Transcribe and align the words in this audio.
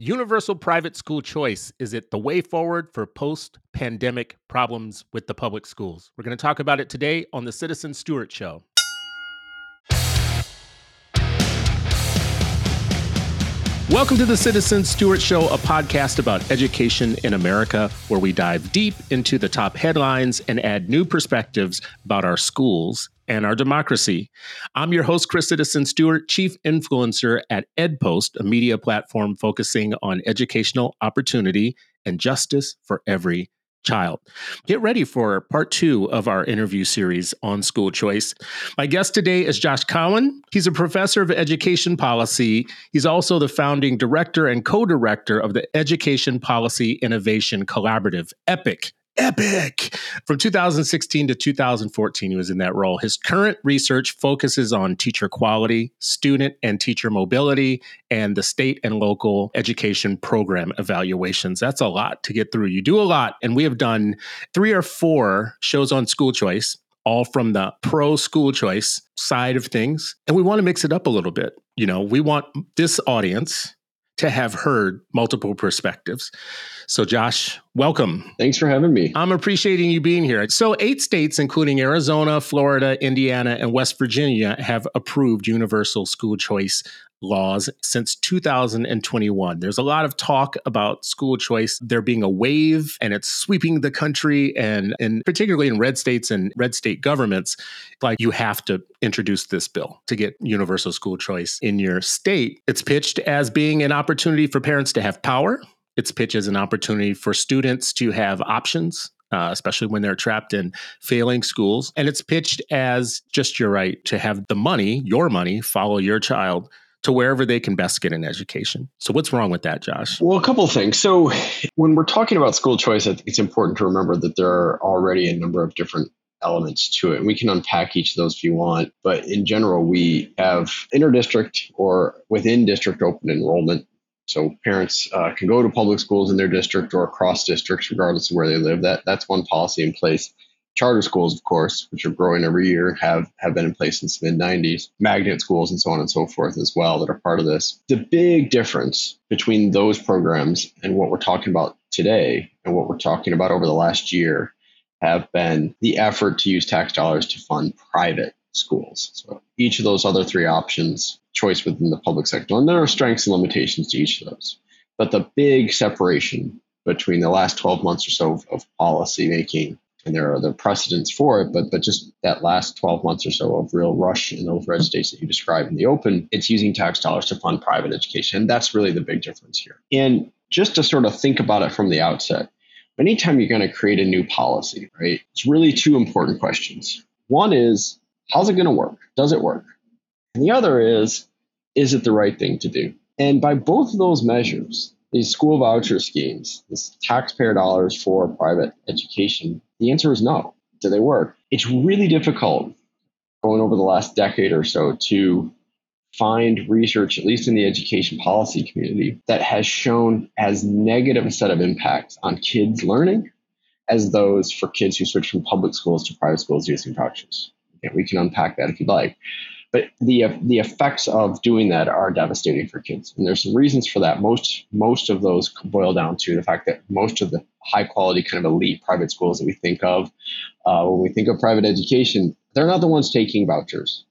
Universal 0.00 0.54
private 0.54 0.94
school 0.94 1.20
choice 1.20 1.72
is 1.80 1.92
it 1.92 2.12
the 2.12 2.18
way 2.18 2.40
forward 2.40 2.88
for 2.92 3.04
post 3.04 3.58
pandemic 3.72 4.36
problems 4.46 5.04
with 5.12 5.26
the 5.26 5.34
public 5.34 5.66
schools? 5.66 6.12
We're 6.16 6.22
going 6.22 6.36
to 6.36 6.40
talk 6.40 6.60
about 6.60 6.78
it 6.78 6.88
today 6.88 7.26
on 7.32 7.44
the 7.44 7.50
Citizen 7.50 7.92
Stewart 7.92 8.30
Show. 8.30 8.62
Welcome 13.98 14.18
to 14.18 14.26
the 14.26 14.36
Citizen 14.36 14.84
Stewart 14.84 15.20
Show, 15.20 15.48
a 15.48 15.58
podcast 15.58 16.20
about 16.20 16.52
education 16.52 17.16
in 17.24 17.34
America, 17.34 17.90
where 18.06 18.20
we 18.20 18.32
dive 18.32 18.70
deep 18.70 18.94
into 19.10 19.38
the 19.38 19.48
top 19.48 19.76
headlines 19.76 20.38
and 20.46 20.64
add 20.64 20.88
new 20.88 21.04
perspectives 21.04 21.80
about 22.04 22.24
our 22.24 22.36
schools 22.36 23.10
and 23.26 23.44
our 23.44 23.56
democracy. 23.56 24.30
I'm 24.76 24.92
your 24.92 25.02
host, 25.02 25.28
Chris 25.28 25.48
Citizen 25.48 25.84
Stewart, 25.84 26.28
chief 26.28 26.56
influencer 26.62 27.42
at 27.50 27.66
EdPost, 27.76 28.38
a 28.38 28.44
media 28.44 28.78
platform 28.78 29.34
focusing 29.34 29.94
on 30.00 30.22
educational 30.26 30.94
opportunity 31.00 31.74
and 32.06 32.20
justice 32.20 32.76
for 32.84 33.02
every 33.04 33.50
child. 33.84 34.20
Get 34.66 34.80
ready 34.80 35.04
for 35.04 35.42
part 35.52 35.70
two 35.70 36.10
of 36.10 36.28
our 36.28 36.44
interview 36.44 36.84
series 36.84 37.34
on 37.42 37.62
school 37.62 37.90
choice. 37.90 38.34
My 38.76 38.86
guest 38.86 39.14
today 39.14 39.44
is 39.44 39.58
Josh 39.58 39.84
Cowen. 39.84 40.42
He's 40.52 40.66
a 40.66 40.72
professor 40.72 41.22
of 41.22 41.30
education 41.30 41.96
policy. 41.96 42.66
He's 42.92 43.06
also 43.06 43.38
the 43.38 43.48
founding 43.48 43.96
director 43.96 44.46
and 44.46 44.64
co 44.64 44.84
director 44.84 45.38
of 45.38 45.54
the 45.54 45.68
Education 45.76 46.38
Policy 46.40 46.92
Innovation 47.02 47.66
Collaborative, 47.66 48.32
EPIC 48.46 48.92
epic. 49.18 49.94
From 50.26 50.38
2016 50.38 51.28
to 51.28 51.34
2014, 51.34 52.30
he 52.30 52.36
was 52.36 52.50
in 52.50 52.58
that 52.58 52.74
role. 52.74 52.98
His 52.98 53.16
current 53.16 53.58
research 53.64 54.16
focuses 54.16 54.72
on 54.72 54.96
teacher 54.96 55.28
quality, 55.28 55.92
student 55.98 56.54
and 56.62 56.80
teacher 56.80 57.10
mobility, 57.10 57.82
and 58.10 58.36
the 58.36 58.42
state 58.42 58.80
and 58.82 58.94
local 58.94 59.50
education 59.54 60.16
program 60.16 60.72
evaluations. 60.78 61.60
That's 61.60 61.80
a 61.80 61.88
lot 61.88 62.22
to 62.24 62.32
get 62.32 62.52
through. 62.52 62.66
You 62.66 62.82
do 62.82 63.00
a 63.00 63.02
lot, 63.02 63.36
and 63.42 63.54
we 63.54 63.64
have 63.64 63.78
done 63.78 64.16
three 64.54 64.72
or 64.72 64.82
four 64.82 65.54
shows 65.60 65.92
on 65.92 66.06
school 66.06 66.32
choice. 66.32 66.76
All 67.04 67.24
from 67.24 67.54
the 67.54 67.72
pro 67.80 68.16
school 68.16 68.52
choice 68.52 69.00
side 69.16 69.56
of 69.56 69.66
things. 69.66 70.14
And 70.26 70.36
we 70.36 70.42
want 70.42 70.58
to 70.58 70.62
mix 70.62 70.84
it 70.84 70.92
up 70.92 71.06
a 71.06 71.10
little 71.10 71.30
bit. 71.30 71.54
You 71.74 71.86
know, 71.86 72.02
we 72.02 72.20
want 72.20 72.44
this 72.76 73.00
audience 73.06 73.74
to 74.18 74.30
have 74.30 74.52
heard 74.54 75.00
multiple 75.14 75.54
perspectives. 75.54 76.30
So, 76.86 77.04
Josh, 77.04 77.58
welcome. 77.74 78.34
Thanks 78.38 78.58
for 78.58 78.68
having 78.68 78.92
me. 78.92 79.12
I'm 79.14 79.32
appreciating 79.32 79.90
you 79.90 80.00
being 80.00 80.24
here. 80.24 80.48
So, 80.48 80.76
eight 80.80 81.02
states, 81.02 81.38
including 81.38 81.80
Arizona, 81.80 82.40
Florida, 82.40 83.02
Indiana, 83.04 83.56
and 83.60 83.72
West 83.72 83.98
Virginia, 83.98 84.56
have 84.58 84.86
approved 84.94 85.46
universal 85.46 86.06
school 86.06 86.36
choice 86.36 86.82
laws 87.20 87.68
since 87.82 88.14
2021. 88.16 89.60
There's 89.60 89.78
a 89.78 89.82
lot 89.82 90.04
of 90.04 90.16
talk 90.16 90.56
about 90.66 91.04
school 91.04 91.36
choice 91.36 91.78
there 91.82 92.02
being 92.02 92.22
a 92.22 92.28
wave 92.28 92.96
and 93.00 93.12
it's 93.12 93.28
sweeping 93.28 93.80
the 93.80 93.90
country 93.90 94.56
and, 94.56 94.94
and 95.00 95.24
particularly 95.24 95.68
in 95.68 95.78
red 95.78 95.98
states 95.98 96.30
and 96.30 96.52
red 96.56 96.74
state 96.74 97.00
governments, 97.00 97.56
like 98.02 98.20
you 98.20 98.30
have 98.30 98.64
to 98.66 98.82
introduce 99.02 99.46
this 99.46 99.68
bill 99.68 100.00
to 100.06 100.16
get 100.16 100.36
universal 100.40 100.92
school 100.92 101.16
choice 101.16 101.58
in 101.60 101.78
your 101.78 102.00
state. 102.00 102.60
It's 102.66 102.82
pitched 102.82 103.18
as 103.20 103.50
being 103.50 103.82
an 103.82 103.92
opportunity 103.92 104.46
for 104.46 104.60
parents 104.60 104.92
to 104.94 105.02
have 105.02 105.22
power. 105.22 105.60
It's 105.96 106.12
pitched 106.12 106.36
as 106.36 106.46
an 106.46 106.56
opportunity 106.56 107.14
for 107.14 107.34
students 107.34 107.92
to 107.94 108.10
have 108.12 108.40
options 108.42 109.10
uh, 109.30 109.50
especially 109.52 109.86
when 109.86 110.00
they're 110.00 110.14
trapped 110.14 110.54
in 110.54 110.72
failing 111.00 111.42
schools. 111.42 111.92
And 111.96 112.08
it's 112.08 112.22
pitched 112.22 112.62
as 112.70 113.20
just 113.30 113.60
your 113.60 113.68
right 113.68 114.02
to 114.06 114.18
have 114.18 114.46
the 114.46 114.54
money, 114.54 115.02
your 115.04 115.28
money, 115.28 115.60
follow 115.60 115.98
your 115.98 116.18
child 116.18 116.70
to 117.02 117.12
wherever 117.12 117.46
they 117.46 117.60
can 117.60 117.76
best 117.76 118.00
get 118.00 118.12
an 118.12 118.24
education. 118.24 118.88
So, 118.98 119.12
what's 119.12 119.32
wrong 119.32 119.50
with 119.50 119.62
that, 119.62 119.82
Josh? 119.82 120.20
Well, 120.20 120.38
a 120.38 120.42
couple 120.42 120.66
things. 120.66 120.98
So, 120.98 121.30
when 121.76 121.94
we're 121.94 122.04
talking 122.04 122.38
about 122.38 122.54
school 122.54 122.76
choice, 122.76 123.06
I 123.06 123.14
think 123.14 123.24
it's 123.26 123.38
important 123.38 123.78
to 123.78 123.86
remember 123.86 124.16
that 124.16 124.36
there 124.36 124.50
are 124.50 124.82
already 124.82 125.28
a 125.28 125.36
number 125.36 125.62
of 125.62 125.74
different 125.74 126.10
elements 126.42 126.88
to 127.00 127.12
it. 127.12 127.24
We 127.24 127.36
can 127.36 127.48
unpack 127.48 127.96
each 127.96 128.12
of 128.12 128.16
those 128.22 128.36
if 128.36 128.44
you 128.44 128.54
want. 128.54 128.92
But 129.02 129.26
in 129.26 129.46
general, 129.46 129.84
we 129.84 130.34
have 130.38 130.70
interdistrict 130.94 131.72
or 131.74 132.16
within 132.28 132.64
district 132.64 133.02
open 133.02 133.30
enrollment. 133.30 133.86
So 134.26 134.54
parents 134.62 135.08
uh, 135.12 135.32
can 135.34 135.48
go 135.48 135.62
to 135.62 135.70
public 135.70 136.00
schools 136.00 136.30
in 136.30 136.36
their 136.36 136.48
district 136.48 136.92
or 136.92 137.02
across 137.02 137.44
districts, 137.44 137.90
regardless 137.90 138.30
of 138.30 138.36
where 138.36 138.48
they 138.48 138.58
live. 138.58 138.82
That 138.82 139.02
that's 139.06 139.28
one 139.28 139.44
policy 139.44 139.82
in 139.82 139.94
place. 139.94 140.32
Charter 140.78 141.02
schools, 141.02 141.34
of 141.34 141.42
course, 141.42 141.88
which 141.90 142.04
are 142.04 142.10
growing 142.10 142.44
every 142.44 142.68
year, 142.68 142.94
have, 143.00 143.28
have 143.38 143.52
been 143.52 143.64
in 143.64 143.74
place 143.74 143.98
since 143.98 144.20
the 144.20 144.30
mid 144.30 144.38
90s. 144.38 144.90
Magnet 145.00 145.40
schools 145.40 145.72
and 145.72 145.80
so 145.80 145.90
on 145.90 145.98
and 145.98 146.08
so 146.08 146.28
forth 146.28 146.56
as 146.56 146.72
well 146.76 147.00
that 147.00 147.10
are 147.10 147.18
part 147.18 147.40
of 147.40 147.46
this. 147.46 147.80
The 147.88 147.96
big 147.96 148.50
difference 148.50 149.18
between 149.28 149.72
those 149.72 149.98
programs 149.98 150.72
and 150.84 150.94
what 150.94 151.10
we're 151.10 151.18
talking 151.18 151.52
about 151.52 151.76
today 151.90 152.52
and 152.64 152.76
what 152.76 152.88
we're 152.88 152.96
talking 152.96 153.32
about 153.32 153.50
over 153.50 153.66
the 153.66 153.72
last 153.72 154.12
year 154.12 154.54
have 155.02 155.32
been 155.32 155.74
the 155.80 155.98
effort 155.98 156.38
to 156.38 156.50
use 156.50 156.64
tax 156.64 156.92
dollars 156.92 157.26
to 157.26 157.40
fund 157.40 157.74
private 157.90 158.36
schools. 158.52 159.10
So 159.14 159.42
each 159.56 159.80
of 159.80 159.84
those 159.84 160.04
other 160.04 160.22
three 160.22 160.46
options, 160.46 161.18
choice 161.32 161.64
within 161.64 161.90
the 161.90 161.98
public 161.98 162.28
sector, 162.28 162.54
and 162.54 162.68
there 162.68 162.80
are 162.80 162.86
strengths 162.86 163.26
and 163.26 163.34
limitations 163.34 163.88
to 163.88 163.98
each 163.98 164.22
of 164.22 164.30
those. 164.30 164.60
But 164.96 165.10
the 165.10 165.28
big 165.34 165.72
separation 165.72 166.60
between 166.84 167.18
the 167.18 167.30
last 167.30 167.58
12 167.58 167.82
months 167.82 168.06
or 168.06 168.12
so 168.12 168.34
of, 168.34 168.46
of 168.52 168.66
policy 168.78 169.28
making 169.28 169.76
and 170.08 170.16
there 170.16 170.30
are 170.30 170.36
other 170.36 170.52
precedents 170.52 171.12
for 171.12 171.40
it, 171.42 171.52
but 171.52 171.70
but 171.70 171.82
just 171.82 172.10
that 172.22 172.42
last 172.42 172.78
12 172.78 173.04
months 173.04 173.26
or 173.26 173.30
so 173.30 173.56
of 173.56 173.72
real 173.74 173.94
rush 173.94 174.32
in 174.32 174.46
those 174.46 174.66
red 174.66 174.82
states 174.82 175.10
that 175.10 175.20
you 175.20 175.26
described 175.26 175.68
in 175.68 175.76
the 175.76 175.86
open, 175.86 176.28
it's 176.32 176.50
using 176.50 176.72
tax 176.74 177.00
dollars 177.00 177.26
to 177.26 177.36
fund 177.36 177.60
private 177.60 177.92
education. 177.92 178.42
And 178.42 178.50
that's 178.50 178.74
really 178.74 178.90
the 178.90 179.02
big 179.02 179.22
difference 179.22 179.58
here. 179.58 179.80
And 179.92 180.32
just 180.50 180.74
to 180.76 180.82
sort 180.82 181.04
of 181.04 181.18
think 181.18 181.38
about 181.38 181.62
it 181.62 181.72
from 181.72 181.90
the 181.90 182.00
outset, 182.00 182.50
anytime 182.98 183.38
you're 183.38 183.48
going 183.48 183.60
to 183.60 183.72
create 183.72 184.00
a 184.00 184.04
new 184.04 184.26
policy, 184.26 184.90
right, 184.98 185.20
it's 185.32 185.46
really 185.46 185.72
two 185.72 185.96
important 185.96 186.40
questions. 186.40 187.04
One 187.28 187.52
is, 187.52 188.00
how's 188.30 188.48
it 188.48 188.54
going 188.54 188.64
to 188.64 188.70
work? 188.72 188.96
Does 189.16 189.32
it 189.32 189.42
work? 189.42 189.64
And 190.34 190.42
the 190.42 190.50
other 190.50 190.80
is, 190.80 191.26
is 191.74 191.94
it 191.94 192.04
the 192.04 192.12
right 192.12 192.38
thing 192.38 192.58
to 192.60 192.68
do? 192.68 192.94
And 193.18 193.40
by 193.40 193.54
both 193.54 193.92
of 193.92 193.98
those 193.98 194.22
measures, 194.22 194.94
these 195.12 195.30
school 195.30 195.58
voucher 195.58 195.98
schemes, 195.98 196.64
this 196.68 196.96
taxpayer 197.02 197.54
dollars 197.54 198.00
for 198.00 198.28
private 198.28 198.72
education, 198.88 199.60
the 199.78 199.90
answer 199.90 200.12
is 200.12 200.22
no. 200.22 200.54
Do 200.80 200.88
they 200.88 201.00
work? 201.00 201.36
It's 201.50 201.66
really 201.66 202.08
difficult 202.08 202.72
going 203.42 203.60
over 203.60 203.76
the 203.76 203.82
last 203.82 204.16
decade 204.16 204.52
or 204.52 204.64
so 204.64 204.96
to 204.96 205.52
find 206.14 206.68
research, 206.68 207.18
at 207.18 207.24
least 207.24 207.48
in 207.48 207.54
the 207.54 207.66
education 207.66 208.18
policy 208.18 208.62
community, 208.62 209.20
that 209.26 209.42
has 209.42 209.66
shown 209.66 210.30
as 210.38 210.64
negative 210.64 211.26
a 211.26 211.30
set 211.30 211.50
of 211.50 211.60
impacts 211.60 212.18
on 212.22 212.38
kids' 212.38 212.82
learning 212.82 213.30
as 213.88 214.12
those 214.12 214.52
for 214.52 214.68
kids 214.68 214.96
who 214.96 215.04
switch 215.04 215.30
from 215.30 215.42
public 215.42 215.74
schools 215.74 216.06
to 216.06 216.14
private 216.16 216.40
schools 216.40 216.68
using 216.68 216.94
vouchers. 216.94 217.52
we 217.94 218.04
can 218.04 218.18
unpack 218.18 218.56
that 218.56 218.70
if 218.70 218.80
you'd 218.80 218.88
like. 218.88 219.16
But 219.70 219.90
the 220.00 220.24
uh, 220.24 220.38
the 220.42 220.60
effects 220.60 221.08
of 221.08 221.42
doing 221.42 221.68
that 221.68 221.88
are 221.88 222.10
devastating 222.10 222.68
for 222.68 222.80
kids, 222.80 223.12
and 223.16 223.26
there's 223.26 223.42
some 223.42 223.54
reasons 223.54 223.86
for 223.86 224.00
that. 224.00 224.22
Most 224.22 224.64
most 224.72 225.10
of 225.10 225.20
those 225.20 225.50
boil 225.62 225.92
down 225.92 226.16
to 226.20 226.34
the 226.34 226.42
fact 226.42 226.64
that 226.66 226.80
most 226.88 227.20
of 227.20 227.30
the 227.30 227.44
high 227.68 227.84
quality 227.84 228.22
kind 228.22 228.44
of 228.44 228.52
elite 228.52 228.82
private 228.82 229.10
schools 229.10 229.38
that 229.38 229.46
we 229.46 229.52
think 229.52 229.82
of 229.82 230.10
uh, 230.66 230.84
when 230.84 231.00
we 231.00 231.08
think 231.10 231.28
of 231.28 231.38
private 231.38 231.64
education, 231.64 232.36
they're 232.54 232.66
not 232.66 232.80
the 232.80 232.86
ones 232.86 233.12
taking 233.12 233.46
vouchers. 233.46 234.04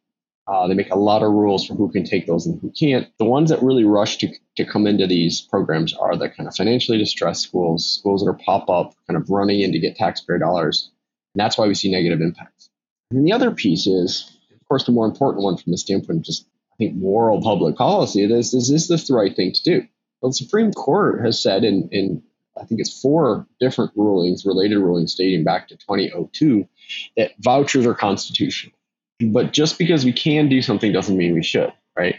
Uh, 0.47 0.67
they 0.67 0.73
make 0.73 0.91
a 0.91 0.97
lot 0.97 1.23
of 1.23 1.31
rules 1.31 1.65
for 1.65 1.73
who 1.73 1.91
can 1.91 2.05
take 2.05 2.25
those 2.25 2.45
and 2.45 2.61
who 2.61 2.71
can't. 2.71 3.09
The 3.17 3.25
ones 3.25 3.49
that 3.49 3.61
really 3.61 3.83
rush 3.83 4.17
to, 4.19 4.29
to 4.55 4.65
come 4.65 4.87
into 4.87 5.05
these 5.05 5.41
programs 5.41 5.93
are 5.93 6.15
the 6.15 6.29
kind 6.29 6.47
of 6.47 6.55
financially 6.55 6.97
distressed 6.97 7.41
schools, 7.41 7.85
schools 7.85 8.23
that 8.23 8.29
are 8.29 8.39
pop 8.45 8.69
up, 8.69 8.93
kind 9.07 9.17
of 9.17 9.29
running 9.29 9.59
in 9.59 9.73
to 9.73 9.79
get 9.79 9.97
taxpayer 9.97 10.39
dollars. 10.39 10.89
And 11.35 11.41
that's 11.41 11.57
why 11.57 11.67
we 11.67 11.73
see 11.73 11.91
negative 11.91 12.21
impacts. 12.21 12.69
And 13.11 13.27
the 13.27 13.33
other 13.33 13.51
piece 13.51 13.87
is 13.87 14.37
of 14.67 14.69
course, 14.69 14.83
the 14.83 14.91
more 14.91 15.05
important 15.05 15.45
one 15.45 15.55
from 15.55 15.71
the 15.71 15.77
standpoint 15.77 16.19
of 16.19 16.25
just, 16.25 16.45
I 16.73 16.75
think, 16.75 16.97
moral 16.97 17.41
public 17.41 17.77
policy 17.77 18.21
is, 18.21 18.53
is, 18.53 18.69
is 18.69 18.89
this 18.89 19.07
the 19.07 19.13
right 19.13 19.33
thing 19.33 19.53
to 19.53 19.63
do? 19.63 19.87
Well, 20.19 20.31
the 20.31 20.35
Supreme 20.35 20.73
Court 20.73 21.23
has 21.23 21.41
said 21.41 21.63
in, 21.63 21.87
in, 21.93 22.21
I 22.61 22.65
think 22.65 22.81
it's 22.81 23.01
four 23.01 23.47
different 23.59 23.91
rulings, 23.95 24.45
related 24.45 24.79
rulings 24.79 25.15
dating 25.15 25.43
back 25.43 25.67
to 25.69 25.77
2002, 25.77 26.67
that 27.17 27.31
vouchers 27.39 27.85
are 27.85 27.93
constitutional. 27.93 28.73
But 29.19 29.51
just 29.53 29.79
because 29.79 30.05
we 30.05 30.13
can 30.13 30.49
do 30.49 30.61
something 30.61 30.91
doesn't 30.91 31.17
mean 31.17 31.33
we 31.33 31.43
should, 31.43 31.73
right? 31.97 32.15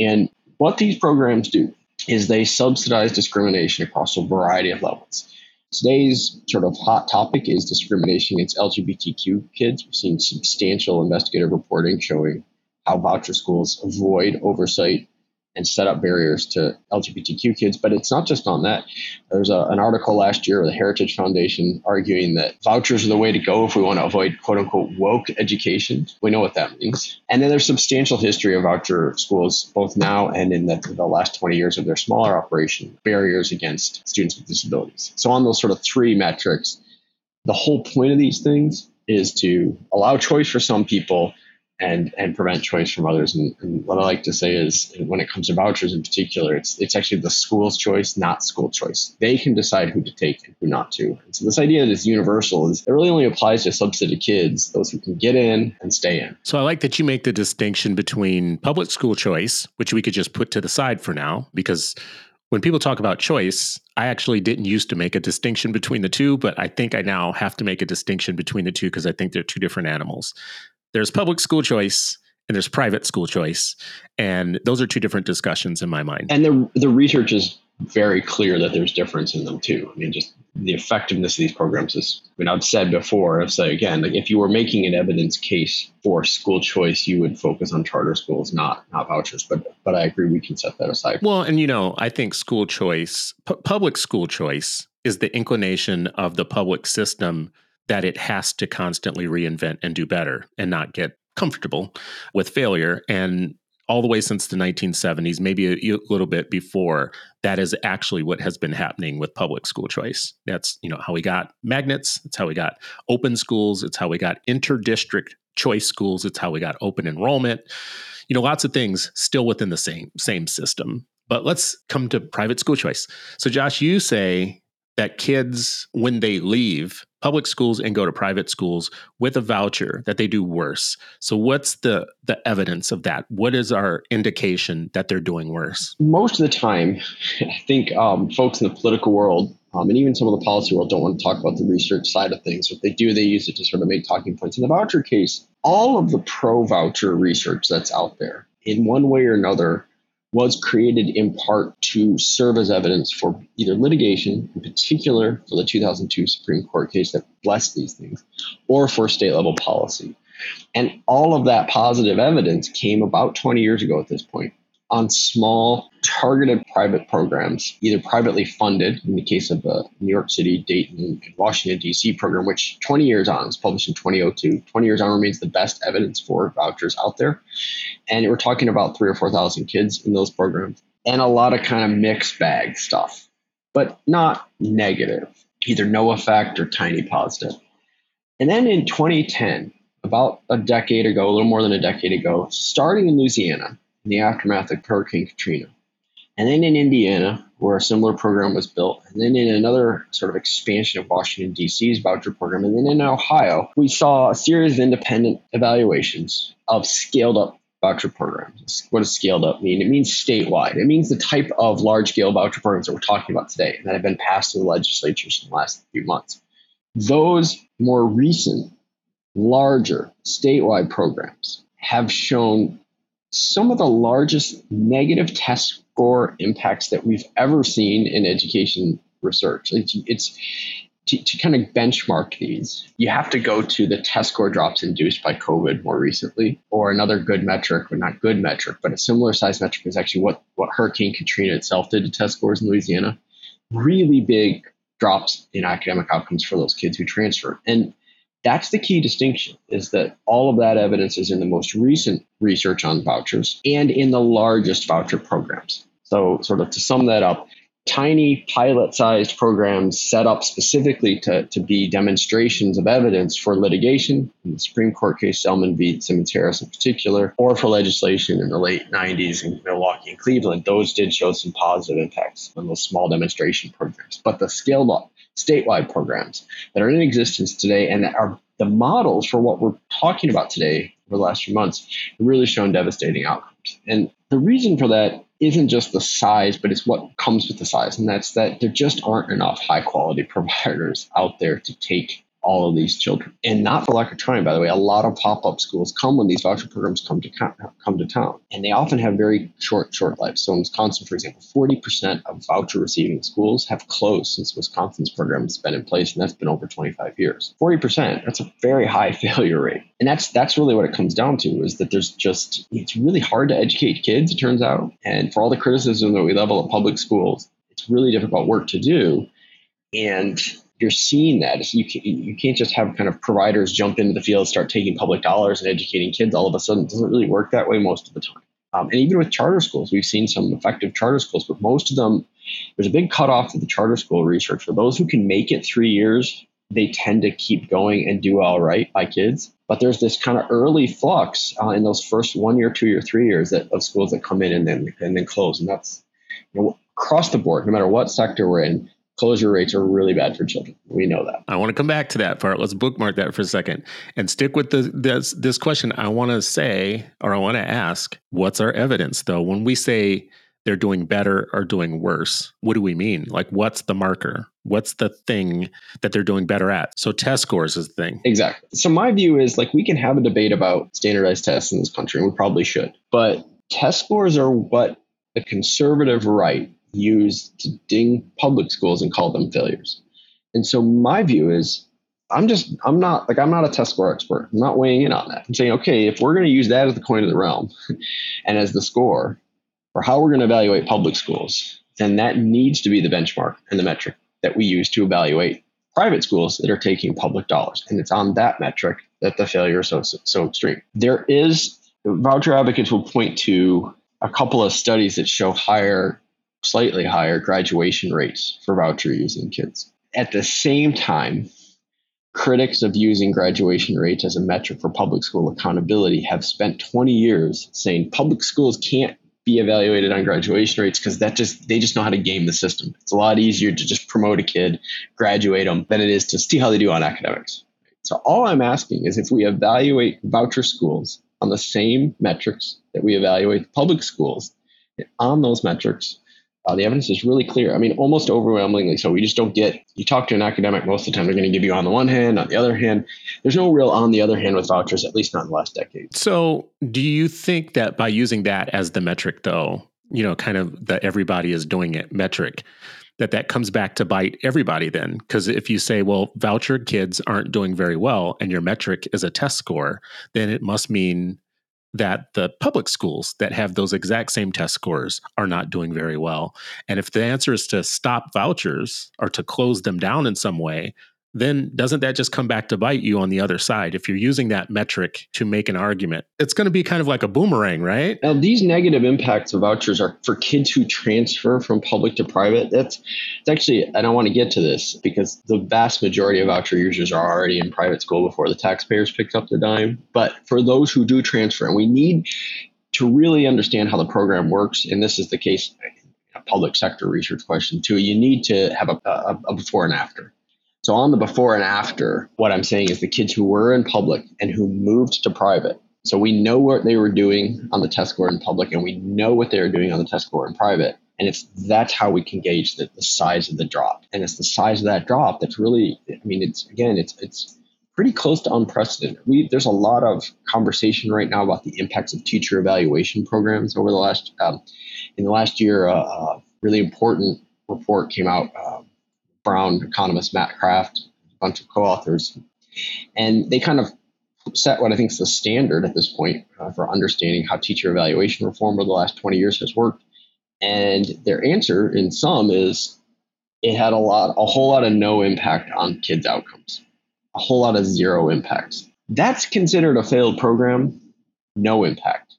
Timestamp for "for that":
284.78-285.24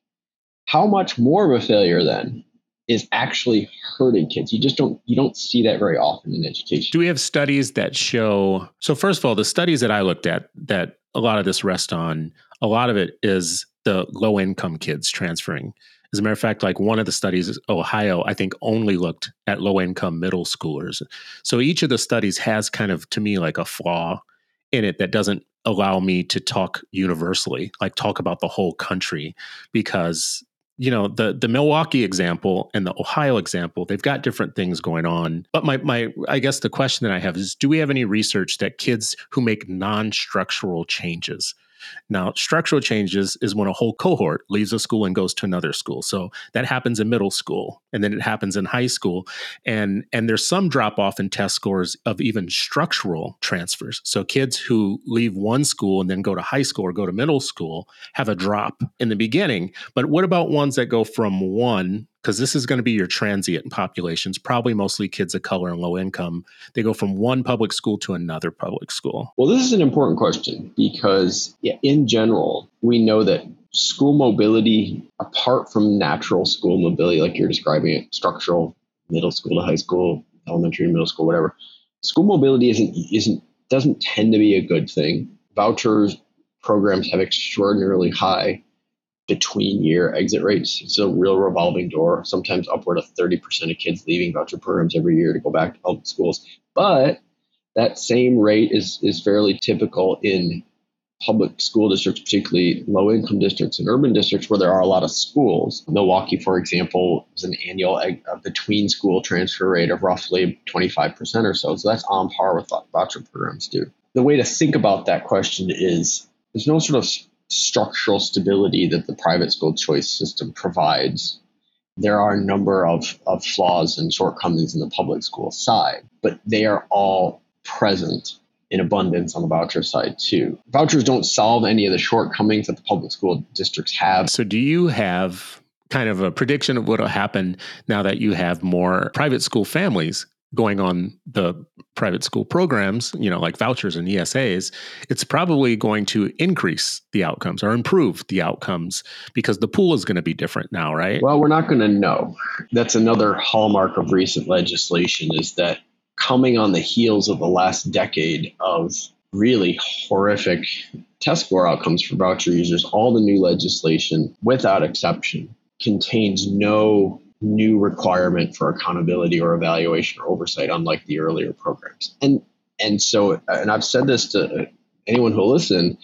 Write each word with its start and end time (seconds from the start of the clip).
How 0.65 0.87
much 0.87 1.17
more 1.17 1.51
of 1.51 1.61
a 1.61 1.65
failure 1.65 2.03
then 2.03 2.43
is 2.87 3.07
actually 3.11 3.69
hurting 3.97 4.29
kids. 4.29 4.53
You 4.53 4.59
just 4.59 4.77
don't 4.77 4.99
you 5.05 5.15
don't 5.15 5.35
see 5.35 5.63
that 5.63 5.79
very 5.79 5.97
often 5.97 6.33
in 6.33 6.45
education. 6.45 6.89
Do 6.91 6.99
we 6.99 7.07
have 7.07 7.19
studies 7.19 7.71
that 7.73 7.95
show 7.95 8.67
so 8.79 8.95
first 8.95 9.19
of 9.19 9.25
all, 9.25 9.35
the 9.35 9.45
studies 9.45 9.81
that 9.81 9.91
I 9.91 10.01
looked 10.01 10.25
at 10.25 10.49
that 10.55 10.97
a 11.15 11.19
lot 11.19 11.39
of 11.39 11.45
this 11.45 11.63
rest 11.63 11.93
on, 11.93 12.31
a 12.61 12.67
lot 12.67 12.89
of 12.89 12.97
it 12.97 13.17
is 13.23 13.65
the 13.85 14.05
low 14.11 14.39
income 14.39 14.77
kids 14.77 15.09
transferring. 15.09 15.73
As 16.13 16.19
a 16.19 16.21
matter 16.21 16.33
of 16.33 16.39
fact, 16.39 16.63
like 16.63 16.79
one 16.79 16.99
of 16.99 17.05
the 17.05 17.11
studies, 17.11 17.57
Ohio, 17.67 18.23
I 18.25 18.33
think 18.33 18.53
only 18.61 18.97
looked 18.97 19.31
at 19.47 19.61
low 19.61 19.81
income 19.81 20.19
middle 20.19 20.45
schoolers. 20.45 21.01
So 21.43 21.59
each 21.59 21.83
of 21.83 21.89
the 21.89 21.97
studies 21.97 22.37
has 22.37 22.69
kind 22.69 22.91
of, 22.91 23.09
to 23.11 23.19
me, 23.19 23.39
like 23.39 23.57
a 23.57 23.65
flaw 23.65 24.21
in 24.71 24.85
it 24.85 24.97
that 24.97 25.11
doesn't 25.11 25.43
allow 25.65 25.99
me 25.99 26.23
to 26.23 26.39
talk 26.39 26.81
universally, 26.91 27.71
like 27.81 27.95
talk 27.95 28.19
about 28.19 28.39
the 28.39 28.47
whole 28.47 28.73
country, 28.73 29.35
because 29.71 30.43
you 30.77 30.91
know 30.91 31.07
the 31.07 31.33
the 31.33 31.47
Milwaukee 31.47 32.03
example 32.03 32.69
and 32.73 32.85
the 32.85 32.93
Ohio 32.99 33.37
example 33.37 33.85
they've 33.85 34.01
got 34.01 34.23
different 34.23 34.55
things 34.55 34.81
going 34.81 35.05
on. 35.05 35.45
But 35.51 35.63
my 35.63 35.77
my 35.77 36.13
I 36.27 36.39
guess 36.39 36.59
the 36.59 36.69
question 36.69 37.07
that 37.07 37.13
I 37.13 37.19
have 37.19 37.37
is 37.37 37.55
do 37.55 37.69
we 37.69 37.77
have 37.77 37.89
any 37.89 38.05
research 38.05 38.57
that 38.57 38.77
kids 38.77 39.15
who 39.31 39.41
make 39.41 39.69
non-structural 39.69 40.85
changes? 40.85 41.55
Now, 42.09 42.33
structural 42.35 42.81
changes 42.81 43.37
is 43.41 43.53
when 43.53 43.67
a 43.67 43.73
whole 43.73 43.93
cohort 43.93 44.43
leaves 44.49 44.73
a 44.73 44.79
school 44.79 45.05
and 45.05 45.13
goes 45.13 45.33
to 45.35 45.45
another 45.45 45.73
school. 45.73 46.01
So 46.01 46.31
that 46.53 46.65
happens 46.65 46.99
in 46.99 47.09
middle 47.09 47.31
school 47.31 47.81
and 47.95 48.03
then 48.03 48.13
it 48.13 48.21
happens 48.21 48.57
in 48.57 48.65
high 48.65 48.87
school. 48.87 49.25
And 49.65 50.03
and 50.11 50.29
there's 50.29 50.47
some 50.47 50.67
drop 50.67 50.99
off 50.99 51.19
in 51.19 51.29
test 51.29 51.55
scores 51.55 51.95
of 52.05 52.19
even 52.19 52.49
structural 52.49 53.37
transfers. 53.39 54.01
So 54.03 54.23
kids 54.23 54.57
who 54.57 55.01
leave 55.07 55.35
one 55.35 55.63
school 55.63 56.01
and 56.01 56.09
then 56.09 56.21
go 56.21 56.35
to 56.35 56.41
high 56.41 56.61
school 56.61 56.85
or 56.85 56.91
go 56.91 57.05
to 57.05 57.13
middle 57.13 57.39
school 57.39 57.87
have 58.13 58.29
a 58.29 58.35
drop 58.35 58.83
in 58.99 59.07
the 59.09 59.15
beginning. 59.15 59.71
But 59.95 60.07
what 60.07 60.25
about 60.25 60.51
ones 60.51 60.75
that 60.75 60.87
go 60.87 61.05
from 61.05 61.39
one 61.39 62.07
because 62.25 62.39
this 62.39 62.55
is 62.55 62.65
going 62.65 62.77
to 62.77 62.83
be 62.83 62.93
your 62.93 63.05
transient 63.05 63.71
populations, 63.71 64.39
probably 64.39 64.73
mostly 64.73 65.07
kids 65.07 65.35
of 65.35 65.43
color 65.43 65.69
and 65.69 65.79
low 65.79 65.95
income. 65.95 66.43
They 66.73 66.81
go 66.81 66.91
from 66.91 67.17
one 67.17 67.43
public 67.43 67.71
school 67.71 67.99
to 67.99 68.15
another 68.15 68.49
public 68.49 68.89
school. 68.89 69.31
Well, 69.37 69.47
this 69.47 69.61
is 69.63 69.73
an 69.73 69.81
important 69.81 70.17
question 70.17 70.73
because, 70.75 71.55
in 71.61 72.07
general, 72.07 72.67
we 72.85 73.03
know 73.03 73.23
that 73.23 73.45
school 73.71 74.13
mobility, 74.13 75.09
apart 75.19 75.71
from 75.71 75.97
natural 75.97 76.45
school 76.45 76.77
mobility, 76.77 77.21
like 77.21 77.37
you're 77.37 77.47
describing 77.47 77.93
it, 77.93 78.13
structural, 78.13 78.75
middle 79.09 79.31
school 79.31 79.59
to 79.59 79.65
high 79.65 79.75
school, 79.75 80.23
elementary 80.47 80.85
to 80.85 80.91
middle 80.91 81.07
school, 81.07 81.25
whatever, 81.25 81.55
school 82.01 82.23
mobility 82.23 82.69
isn't 82.69 82.95
isn't 83.11 83.43
doesn't 83.69 84.01
tend 84.01 84.31
to 84.33 84.39
be 84.39 84.55
a 84.55 84.65
good 84.65 84.89
thing. 84.89 85.37
Vouchers 85.55 86.17
programs 86.61 87.09
have 87.11 87.19
extraordinarily 87.19 88.09
high 88.09 88.63
between 89.27 89.83
year 89.83 90.13
exit 90.13 90.43
rates. 90.43 90.81
It's 90.83 90.99
a 90.99 91.07
real 91.07 91.37
revolving 91.37 91.89
door, 91.89 92.23
sometimes 92.25 92.67
upward 92.67 92.97
of 92.97 93.05
30% 93.19 93.71
of 93.71 93.77
kids 93.77 94.05
leaving 94.07 94.33
voucher 94.33 94.57
programs 94.57 94.95
every 94.95 95.15
year 95.15 95.33
to 95.33 95.39
go 95.39 95.49
back 95.49 95.73
to 95.73 95.79
public 95.79 96.05
schools. 96.05 96.45
But 96.75 97.19
that 97.75 97.97
same 97.97 98.37
rate 98.37 98.71
is, 98.71 98.99
is 99.01 99.23
fairly 99.23 99.57
typical 99.59 100.19
in 100.21 100.63
public 101.25 101.59
school 101.59 101.89
districts, 101.89 102.21
particularly 102.21 102.83
low 102.87 103.11
income 103.11 103.39
districts 103.39 103.79
and 103.79 103.87
urban 103.87 104.13
districts 104.13 104.49
where 104.49 104.59
there 104.59 104.71
are 104.71 104.81
a 104.81 104.85
lot 104.85 105.03
of 105.03 105.11
schools. 105.11 105.83
Milwaukee, 105.87 106.37
for 106.37 106.57
example, 106.57 107.27
is 107.35 107.43
an 107.43 107.55
annual 107.67 108.01
between 108.43 108.89
school 108.89 109.21
transfer 109.21 109.69
rate 109.69 109.91
of 109.91 110.03
roughly 110.03 110.59
25% 110.67 111.43
or 111.43 111.53
so. 111.53 111.75
So 111.75 111.89
that's 111.89 112.05
on 112.09 112.29
par 112.29 112.55
with 112.55 112.69
what 112.69 112.85
voucher 112.91 113.21
programs 113.21 113.67
do. 113.67 113.91
The 114.13 114.23
way 114.23 114.37
to 114.37 114.43
think 114.43 114.75
about 114.75 115.07
that 115.07 115.25
question 115.25 115.69
is 115.69 116.27
there's 116.53 116.67
no 116.67 116.79
sort 116.79 117.03
of 117.03 117.09
structural 117.49 118.19
stability 118.19 118.87
that 118.87 119.07
the 119.07 119.15
private 119.15 119.51
school 119.51 119.73
choice 119.73 120.09
system 120.09 120.53
provides. 120.53 121.39
There 121.97 122.19
are 122.19 122.33
a 122.33 122.41
number 122.41 122.85
of, 122.85 123.19
of 123.25 123.43
flaws 123.43 123.97
and 123.97 124.13
shortcomings 124.13 124.73
in 124.73 124.81
the 124.81 124.89
public 124.89 125.23
school 125.23 125.51
side, 125.51 126.03
but 126.21 126.39
they 126.45 126.65
are 126.65 126.85
all 126.89 127.41
present 127.63 128.37
in 128.71 128.79
abundance 128.79 129.35
on 129.35 129.41
the 129.41 129.47
voucher 129.47 129.83
side 129.83 130.17
too. 130.19 130.57
Vouchers 130.69 131.03
don't 131.03 131.23
solve 131.23 131.65
any 131.65 131.85
of 131.85 131.91
the 131.91 131.97
shortcomings 131.97 132.67
that 132.67 132.77
the 132.77 132.83
public 132.83 133.11
school 133.11 133.45
districts 133.53 133.95
have. 133.97 134.29
So, 134.29 134.43
do 134.43 134.57
you 134.57 134.87
have 134.87 135.61
kind 135.89 136.09
of 136.09 136.21
a 136.21 136.31
prediction 136.31 136.77
of 136.77 136.87
what 136.87 136.99
will 136.99 137.07
happen 137.07 137.57
now 137.87 138.01
that 138.03 138.17
you 138.17 138.33
have 138.33 138.63
more 138.63 139.11
private 139.13 139.41
school 139.41 139.65
families 139.65 140.25
going 140.53 140.79
on 140.79 141.17
the 141.27 141.53
private 141.95 142.23
school 142.23 142.45
programs, 142.45 143.13
you 143.19 143.29
know, 143.29 143.39
like 143.39 143.57
vouchers 143.57 143.95
and 143.95 144.07
ESAs, 144.07 144.71
it's 145.09 145.23
probably 145.23 145.75
going 145.75 146.05
to 146.05 146.31
increase 146.39 147.01
the 147.11 147.23
outcomes 147.23 147.61
or 147.61 147.71
improve 147.71 148.23
the 148.29 148.41
outcomes 148.41 149.03
because 149.33 149.59
the 149.59 149.67
pool 149.67 149.93
is 149.93 150.05
going 150.05 150.15
to 150.15 150.21
be 150.21 150.33
different 150.33 150.71
now, 150.71 150.93
right? 150.93 151.21
Well, 151.21 151.39
we're 151.39 151.47
not 151.47 151.67
going 151.67 151.81
to 151.81 151.87
know. 151.87 152.35
That's 152.71 152.95
another 152.95 153.33
hallmark 153.35 153.97
of 153.97 154.11
recent 154.11 154.47
legislation 154.47 155.29
is 155.33 155.55
that 155.55 155.79
coming 156.15 156.57
on 156.57 156.71
the 156.71 156.79
heels 156.79 157.29
of 157.29 157.39
the 157.39 157.47
last 157.47 157.91
decade 157.91 158.53
of 158.59 158.93
really 159.31 159.79
horrific 159.81 160.65
test 161.19 161.45
score 161.45 161.67
outcomes 161.67 162.01
for 162.03 162.15
voucher 162.15 162.51
users, 162.51 162.85
all 162.85 163.13
the 163.13 163.19
new 163.19 163.41
legislation, 163.41 164.35
without 164.43 164.83
exception, 164.83 165.53
contains 165.81 166.49
no 166.49 167.21
new 167.41 167.77
requirement 167.77 168.55
for 168.55 168.69
accountability 168.69 169.41
or 169.41 169.53
evaluation 169.53 170.21
or 170.21 170.27
oversight, 170.27 170.69
unlike 170.69 171.05
the 171.05 171.19
earlier 171.19 171.53
programs. 171.53 172.15
And 172.21 172.41
and 172.79 173.01
so, 173.01 173.41
and 173.47 173.71
I've 173.71 173.85
said 173.85 174.05
this 174.05 174.33
to 174.33 174.67
anyone 175.07 175.31
who'll 175.31 175.51
listen, 175.51 175.97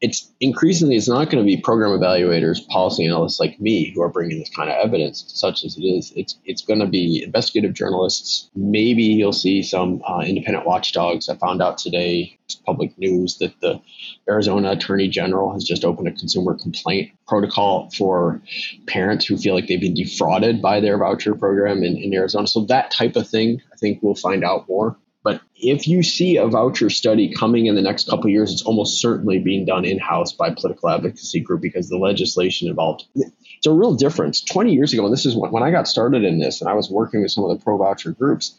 it's 0.00 0.30
increasingly 0.40 0.96
it's 0.96 1.08
not 1.08 1.30
going 1.30 1.44
to 1.44 1.46
be 1.46 1.60
program 1.60 1.90
evaluators, 1.90 2.66
policy 2.68 3.06
analysts 3.06 3.38
like 3.38 3.60
me 3.60 3.92
who 3.92 4.02
are 4.02 4.08
bringing 4.08 4.38
this 4.38 4.50
kind 4.50 4.70
of 4.70 4.76
evidence, 4.76 5.24
such 5.28 5.64
as 5.64 5.76
it 5.76 5.82
is. 5.82 6.12
It's 6.16 6.38
it's 6.44 6.62
going 6.62 6.80
to 6.80 6.86
be 6.86 7.22
investigative 7.22 7.74
journalists. 7.74 8.50
Maybe 8.54 9.02
you'll 9.02 9.32
see 9.32 9.62
some 9.62 10.02
uh, 10.06 10.20
independent 10.20 10.66
watchdogs. 10.66 11.28
I 11.28 11.36
found 11.36 11.62
out 11.62 11.78
today, 11.78 12.38
public 12.64 12.96
news, 12.98 13.38
that 13.38 13.60
the 13.60 13.80
Arizona 14.28 14.72
Attorney 14.72 15.08
General 15.08 15.52
has 15.52 15.64
just 15.64 15.84
opened 15.84 16.08
a 16.08 16.12
consumer 16.12 16.56
complaint 16.56 17.12
protocol 17.28 17.90
for 17.90 18.40
parents 18.86 19.26
who 19.26 19.36
feel 19.36 19.54
like 19.54 19.66
they've 19.68 19.80
been 19.80 19.94
defrauded 19.94 20.62
by 20.62 20.80
their 20.80 20.98
voucher 20.98 21.34
program 21.34 21.84
in, 21.84 21.96
in 21.96 22.14
Arizona. 22.14 22.46
So 22.46 22.64
that 22.66 22.90
type 22.90 23.16
of 23.16 23.28
thing, 23.28 23.60
I 23.72 23.76
think 23.76 24.02
we'll 24.02 24.14
find 24.14 24.44
out 24.44 24.68
more. 24.68 24.96
But 25.22 25.42
if 25.54 25.86
you 25.86 26.02
see 26.02 26.36
a 26.36 26.46
voucher 26.46 26.88
study 26.88 27.34
coming 27.34 27.66
in 27.66 27.74
the 27.74 27.82
next 27.82 28.08
couple 28.08 28.30
years, 28.30 28.52
it's 28.52 28.62
almost 28.62 29.00
certainly 29.00 29.38
being 29.38 29.66
done 29.66 29.84
in 29.84 29.98
house 29.98 30.32
by 30.32 30.50
political 30.50 30.88
advocacy 30.88 31.40
group 31.40 31.60
because 31.60 31.88
the 31.88 31.98
legislation 31.98 32.68
involved. 32.68 33.04
It's 33.14 33.66
a 33.66 33.72
real 33.72 33.94
difference. 33.94 34.42
20 34.42 34.72
years 34.72 34.92
ago, 34.94 35.04
and 35.04 35.12
this 35.12 35.26
is 35.26 35.36
when, 35.36 35.50
when 35.50 35.62
I 35.62 35.70
got 35.70 35.86
started 35.86 36.24
in 36.24 36.38
this, 36.38 36.62
and 36.62 36.70
I 36.70 36.74
was 36.74 36.90
working 36.90 37.20
with 37.20 37.30
some 37.30 37.44
of 37.44 37.50
the 37.50 37.62
pro 37.62 37.76
voucher 37.76 38.12
groups, 38.12 38.56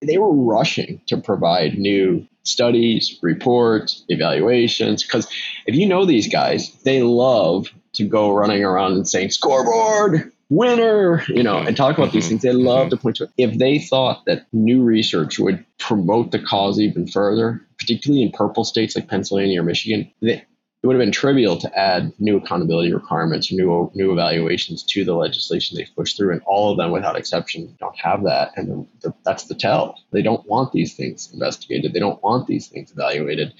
they 0.00 0.18
were 0.18 0.32
rushing 0.32 1.00
to 1.06 1.16
provide 1.18 1.78
new 1.78 2.26
studies, 2.42 3.18
reports, 3.22 4.04
evaluations. 4.08 5.04
Because 5.04 5.28
if 5.66 5.76
you 5.76 5.86
know 5.86 6.04
these 6.04 6.28
guys, 6.28 6.72
they 6.82 7.02
love 7.02 7.68
to 7.94 8.08
go 8.08 8.32
running 8.32 8.64
around 8.64 8.92
and 8.92 9.08
saying, 9.08 9.30
scoreboard, 9.30 10.31
winner, 10.52 11.24
you 11.28 11.42
know, 11.42 11.58
and 11.58 11.76
talk 11.76 11.96
about 11.96 12.12
these 12.12 12.24
mm-hmm. 12.24 12.30
things. 12.30 12.42
They 12.42 12.52
love 12.52 12.88
mm-hmm. 12.88 12.90
to 12.90 12.96
point 12.98 13.16
to 13.16 13.24
it. 13.24 13.30
If 13.38 13.58
they 13.58 13.78
thought 13.78 14.24
that 14.26 14.46
new 14.52 14.82
research 14.82 15.38
would 15.38 15.64
promote 15.78 16.30
the 16.30 16.38
cause 16.38 16.78
even 16.78 17.06
further, 17.06 17.66
particularly 17.78 18.22
in 18.22 18.32
purple 18.32 18.64
states 18.64 18.94
like 18.94 19.08
Pennsylvania 19.08 19.60
or 19.60 19.64
Michigan, 19.64 20.12
they, 20.20 20.44
it 20.82 20.86
would 20.88 20.96
have 20.96 21.00
been 21.00 21.12
trivial 21.12 21.56
to 21.58 21.78
add 21.78 22.12
new 22.18 22.36
accountability 22.36 22.92
requirements 22.92 23.52
or 23.52 23.54
new 23.54 23.90
new 23.94 24.12
evaluations 24.12 24.82
to 24.82 25.04
the 25.04 25.14
legislation 25.14 25.76
they've 25.76 25.94
pushed 25.94 26.16
through, 26.16 26.32
and 26.32 26.42
all 26.44 26.72
of 26.72 26.76
them, 26.76 26.90
without 26.90 27.16
exception, 27.16 27.76
don't 27.78 27.98
have 27.98 28.24
that, 28.24 28.50
and 28.56 28.68
the, 28.68 29.08
the, 29.08 29.14
that's 29.24 29.44
the 29.44 29.54
tell. 29.54 29.96
They 30.10 30.22
don't 30.22 30.46
want 30.48 30.72
these 30.72 30.94
things 30.94 31.30
investigated. 31.32 31.92
They 31.92 32.00
don't 32.00 32.22
want 32.22 32.48
these 32.48 32.66
things 32.66 32.90
evaluated 32.90 33.54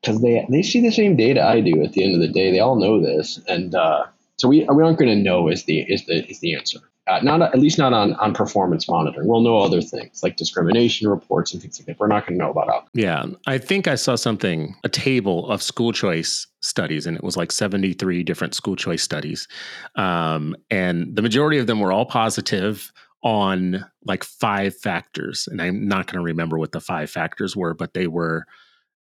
because 0.00 0.22
they 0.22 0.46
they 0.48 0.62
see 0.62 0.80
the 0.80 0.90
same 0.90 1.16
data 1.16 1.46
I 1.46 1.60
do. 1.60 1.84
At 1.84 1.92
the 1.92 2.02
end 2.02 2.14
of 2.14 2.22
the 2.22 2.32
day, 2.32 2.50
they 2.50 2.60
all 2.60 2.76
know 2.76 2.98
this, 2.98 3.38
and 3.46 3.74
uh, 3.74 4.06
so 4.36 4.48
we, 4.48 4.66
we 4.72 4.82
aren't 4.82 4.98
going 4.98 5.10
to 5.10 5.22
know 5.22 5.48
is 5.48 5.64
the 5.64 5.80
is 5.80 6.06
the 6.06 6.28
is 6.28 6.40
the 6.40 6.54
answer. 6.54 6.80
Uh, 7.06 7.20
not 7.22 7.42
at 7.42 7.58
least 7.58 7.76
not 7.76 7.92
on 7.92 8.14
on 8.14 8.32
performance 8.32 8.88
monitoring. 8.88 9.28
We'll 9.28 9.42
know 9.42 9.58
other 9.58 9.82
things 9.82 10.22
like 10.22 10.36
discrimination 10.36 11.08
reports 11.08 11.52
and 11.52 11.60
things 11.60 11.78
like 11.78 11.86
that. 11.86 12.00
We're 12.00 12.06
not 12.06 12.26
going 12.26 12.38
to 12.38 12.44
know 12.44 12.50
about 12.50 12.68
outcomes. 12.68 12.90
Yeah, 12.94 13.26
I 13.46 13.58
think 13.58 13.86
I 13.86 13.94
saw 13.94 14.16
something 14.16 14.74
a 14.84 14.88
table 14.88 15.50
of 15.50 15.62
school 15.62 15.92
choice 15.92 16.46
studies, 16.62 17.06
and 17.06 17.14
it 17.16 17.22
was 17.22 17.36
like 17.36 17.52
seventy 17.52 17.92
three 17.92 18.22
different 18.22 18.54
school 18.54 18.74
choice 18.74 19.02
studies, 19.02 19.46
um, 19.96 20.56
and 20.70 21.14
the 21.14 21.22
majority 21.22 21.58
of 21.58 21.66
them 21.66 21.78
were 21.78 21.92
all 21.92 22.06
positive 22.06 22.90
on 23.22 23.84
like 24.06 24.24
five 24.24 24.76
factors. 24.76 25.48
And 25.50 25.60
I'm 25.60 25.86
not 25.86 26.06
going 26.06 26.18
to 26.18 26.24
remember 26.24 26.58
what 26.58 26.72
the 26.72 26.80
five 26.80 27.10
factors 27.10 27.56
were, 27.56 27.74
but 27.74 27.94
they 27.94 28.06
were 28.06 28.46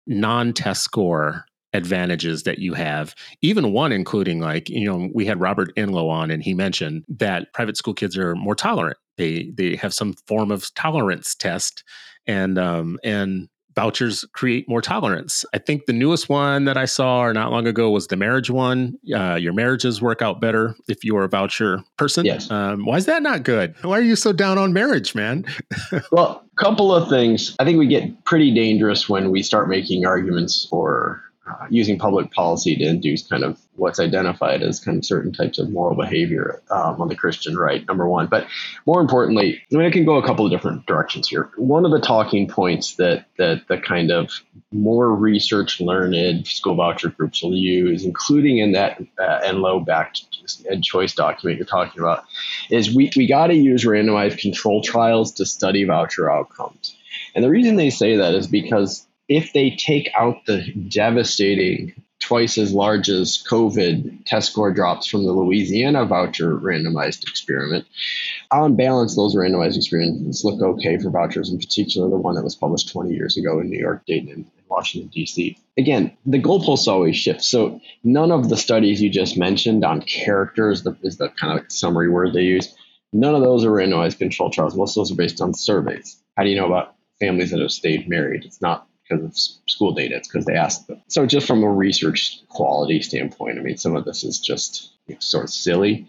non 0.07 0.53
test 0.53 0.83
score 0.83 1.45
advantages 1.72 2.42
that 2.42 2.58
you 2.58 2.74
have 2.74 3.14
even 3.40 3.72
one 3.72 3.92
including 3.92 4.40
like 4.40 4.68
you 4.68 4.85
know 4.85 5.08
we 5.14 5.24
had 5.24 5.40
robert 5.40 5.72
enlow 5.76 6.08
on 6.08 6.30
and 6.30 6.42
he 6.42 6.54
mentioned 6.54 7.04
that 7.08 7.52
private 7.52 7.76
school 7.76 7.94
kids 7.94 8.16
are 8.16 8.35
more 8.35 8.54
tolerant. 8.54 8.96
They 9.16 9.50
they 9.54 9.76
have 9.76 9.94
some 9.94 10.14
form 10.26 10.50
of 10.50 10.72
tolerance 10.74 11.35
test 11.35 11.85
and 12.26 12.58
um 12.58 12.98
and 13.04 13.48
vouchers 13.74 14.26
create 14.35 14.68
more 14.68 14.82
tolerance. 14.82 15.46
I 15.54 15.58
think 15.58 15.87
the 15.87 15.94
newest 15.94 16.28
one 16.28 16.66
that 16.66 16.76
i 16.76 16.85
saw 16.85 17.20
or 17.20 17.32
not 17.32 17.50
long 17.50 17.66
ago 17.66 17.90
was 17.90 18.08
the 18.08 18.16
marriage 18.16 18.50
one. 18.50 18.98
Uh, 19.14 19.37
your 19.37 19.54
marriages 19.54 20.02
work 20.02 20.20
out 20.20 20.42
better 20.42 20.76
if 20.88 21.02
you're 21.04 21.24
a 21.24 21.28
voucher 21.28 21.82
person. 21.96 22.26
Yes. 22.26 22.50
Um, 22.50 22.85
why 22.85 22.98
is 22.98 23.06
that 23.06 23.22
not 23.22 23.44
good? 23.44 23.74
Why 23.80 23.98
are 23.98 24.02
you 24.02 24.14
so 24.14 24.32
down 24.32 24.58
on 24.58 24.72
marriage 24.72 25.14
man? 25.14 25.46
Well 26.11 26.44
a 26.52 26.62
couple 26.62 26.94
of 26.94 27.08
things. 27.08 27.56
I 27.58 27.64
think 27.64 27.78
we 27.78 27.87
get 27.87 28.24
pretty 28.24 28.52
dangerous 28.54 29.08
when 29.08 29.30
we 29.30 29.42
start 29.42 29.68
making 29.68 30.04
arguments 30.04 30.66
for 30.68 31.22
uh, 31.44 31.66
using 31.70 31.98
public 31.98 32.31
policy 32.31 32.76
to 32.76 32.85
induce 32.85 33.26
kind 33.26 33.42
of 33.42 33.59
what's 33.74 33.98
identified 33.98 34.62
as 34.62 34.78
kind 34.78 34.98
of 34.98 35.05
certain 35.05 35.33
types 35.33 35.59
of 35.59 35.70
moral 35.70 35.96
behavior 35.96 36.62
um, 36.70 37.00
on 37.00 37.09
the 37.09 37.16
Christian 37.16 37.57
right, 37.57 37.85
number 37.88 38.09
one. 38.09 38.28
But 38.28 38.46
more 38.87 39.00
importantly, 39.00 39.61
I 39.72 39.76
mean, 39.76 39.87
it 39.87 39.92
can 39.92 40.05
go 40.05 40.16
a 40.16 40.26
couple 40.26 40.44
of 40.44 40.52
different 40.52 40.87
directions 40.87 41.28
here. 41.28 41.50
One 41.57 41.85
of 41.85 41.90
the 41.90 42.00
talking 42.00 42.46
points 42.46 42.94
that 42.96 43.26
that 43.38 43.66
the 43.66 43.78
kind 43.78 44.12
of 44.12 44.31
more 44.70 45.12
research 45.12 45.81
learned 45.81 46.46
school 46.46 46.76
voucher 46.76 47.09
groups 47.09 47.42
will 47.42 47.57
use, 47.57 48.05
including 48.05 48.59
in 48.59 48.72
that 48.72 49.00
uh, 49.18 49.78
backed 49.81 50.24
ed 50.70 50.83
choice 50.83 51.14
document 51.14 51.59
you're 51.59 51.66
talking 51.66 52.00
about, 52.00 52.24
is 52.70 52.94
we, 52.94 53.11
we 53.16 53.26
got 53.26 53.48
to 53.48 53.55
use 53.55 53.85
randomized 53.85 54.38
control 54.38 54.81
trials 54.81 55.33
to 55.33 55.44
study 55.44 55.85
voucher 55.85 56.31
outcomes. 56.31 56.96
And 57.35 57.44
the 57.44 57.50
reason 57.50 57.76
they 57.76 57.90
say 57.90 58.16
that 58.16 58.35
is 58.35 58.46
because 58.46 59.07
if 59.28 59.52
they 59.52 59.70
take 59.70 60.11
out 60.16 60.44
the 60.46 60.72
devastating 60.88 61.94
twice 62.22 62.56
as 62.56 62.72
large 62.72 63.11
as 63.11 63.42
COVID 63.48 64.24
test 64.24 64.52
score 64.52 64.72
drops 64.72 65.06
from 65.06 65.24
the 65.24 65.32
Louisiana 65.32 66.04
voucher 66.06 66.56
randomized 66.56 67.24
experiment. 67.24 67.85
On 68.52 68.76
balance, 68.76 69.16
those 69.16 69.35
randomized 69.35 69.76
experiments 69.76 70.44
look 70.44 70.62
okay 70.62 70.98
for 70.98 71.11
vouchers, 71.11 71.50
in 71.50 71.58
particular 71.58 72.08
the 72.08 72.16
one 72.16 72.37
that 72.37 72.44
was 72.44 72.54
published 72.54 72.92
20 72.92 73.12
years 73.12 73.37
ago 73.37 73.58
in 73.61 73.68
New 73.68 73.78
York, 73.78 74.04
Dayton, 74.06 74.30
and 74.30 74.46
Washington, 74.68 75.11
D.C. 75.12 75.58
Again, 75.76 76.16
the 76.24 76.40
goalposts 76.40 76.88
always 76.88 77.16
shift. 77.16 77.42
So 77.42 77.80
none 78.04 78.30
of 78.30 78.48
the 78.48 78.56
studies 78.56 79.02
you 79.02 79.11
just 79.11 79.37
mentioned 79.37 79.85
on 79.85 80.00
characters 80.02 80.87
is 81.02 81.18
the 81.18 81.28
kind 81.28 81.58
of 81.58 81.70
summary 81.70 82.08
word 82.08 82.32
they 82.32 82.42
use. 82.42 82.74
None 83.12 83.35
of 83.35 83.42
those 83.42 83.64
are 83.64 83.70
randomized 83.70 84.18
control 84.18 84.48
trials. 84.48 84.76
Most 84.76 84.96
of 84.96 85.00
those 85.00 85.12
are 85.12 85.16
based 85.16 85.40
on 85.40 85.52
surveys. 85.52 86.22
How 86.37 86.44
do 86.44 86.48
you 86.48 86.56
know 86.56 86.66
about 86.66 86.94
families 87.20 87.50
that 87.50 87.61
have 87.61 87.72
stayed 87.72 88.08
married? 88.08 88.44
It's 88.44 88.62
not 88.62 88.87
because 89.16 89.59
of 89.64 89.70
school 89.70 89.92
data. 89.92 90.16
It's 90.16 90.29
because 90.29 90.44
they 90.44 90.55
asked 90.55 90.87
them. 90.87 91.03
So 91.09 91.27
just 91.27 91.46
from 91.46 91.62
a 91.62 91.70
research 91.70 92.40
quality 92.48 93.03
standpoint, 93.03 93.59
I 93.59 93.62
mean, 93.62 93.77
some 93.77 93.96
of 93.96 94.05
this 94.05 94.25
is 94.25 94.40
just 94.40 94.92
you 95.07 95.14
know, 95.14 95.20
sort 95.20 95.44
of 95.44 95.51
silly. 95.51 96.07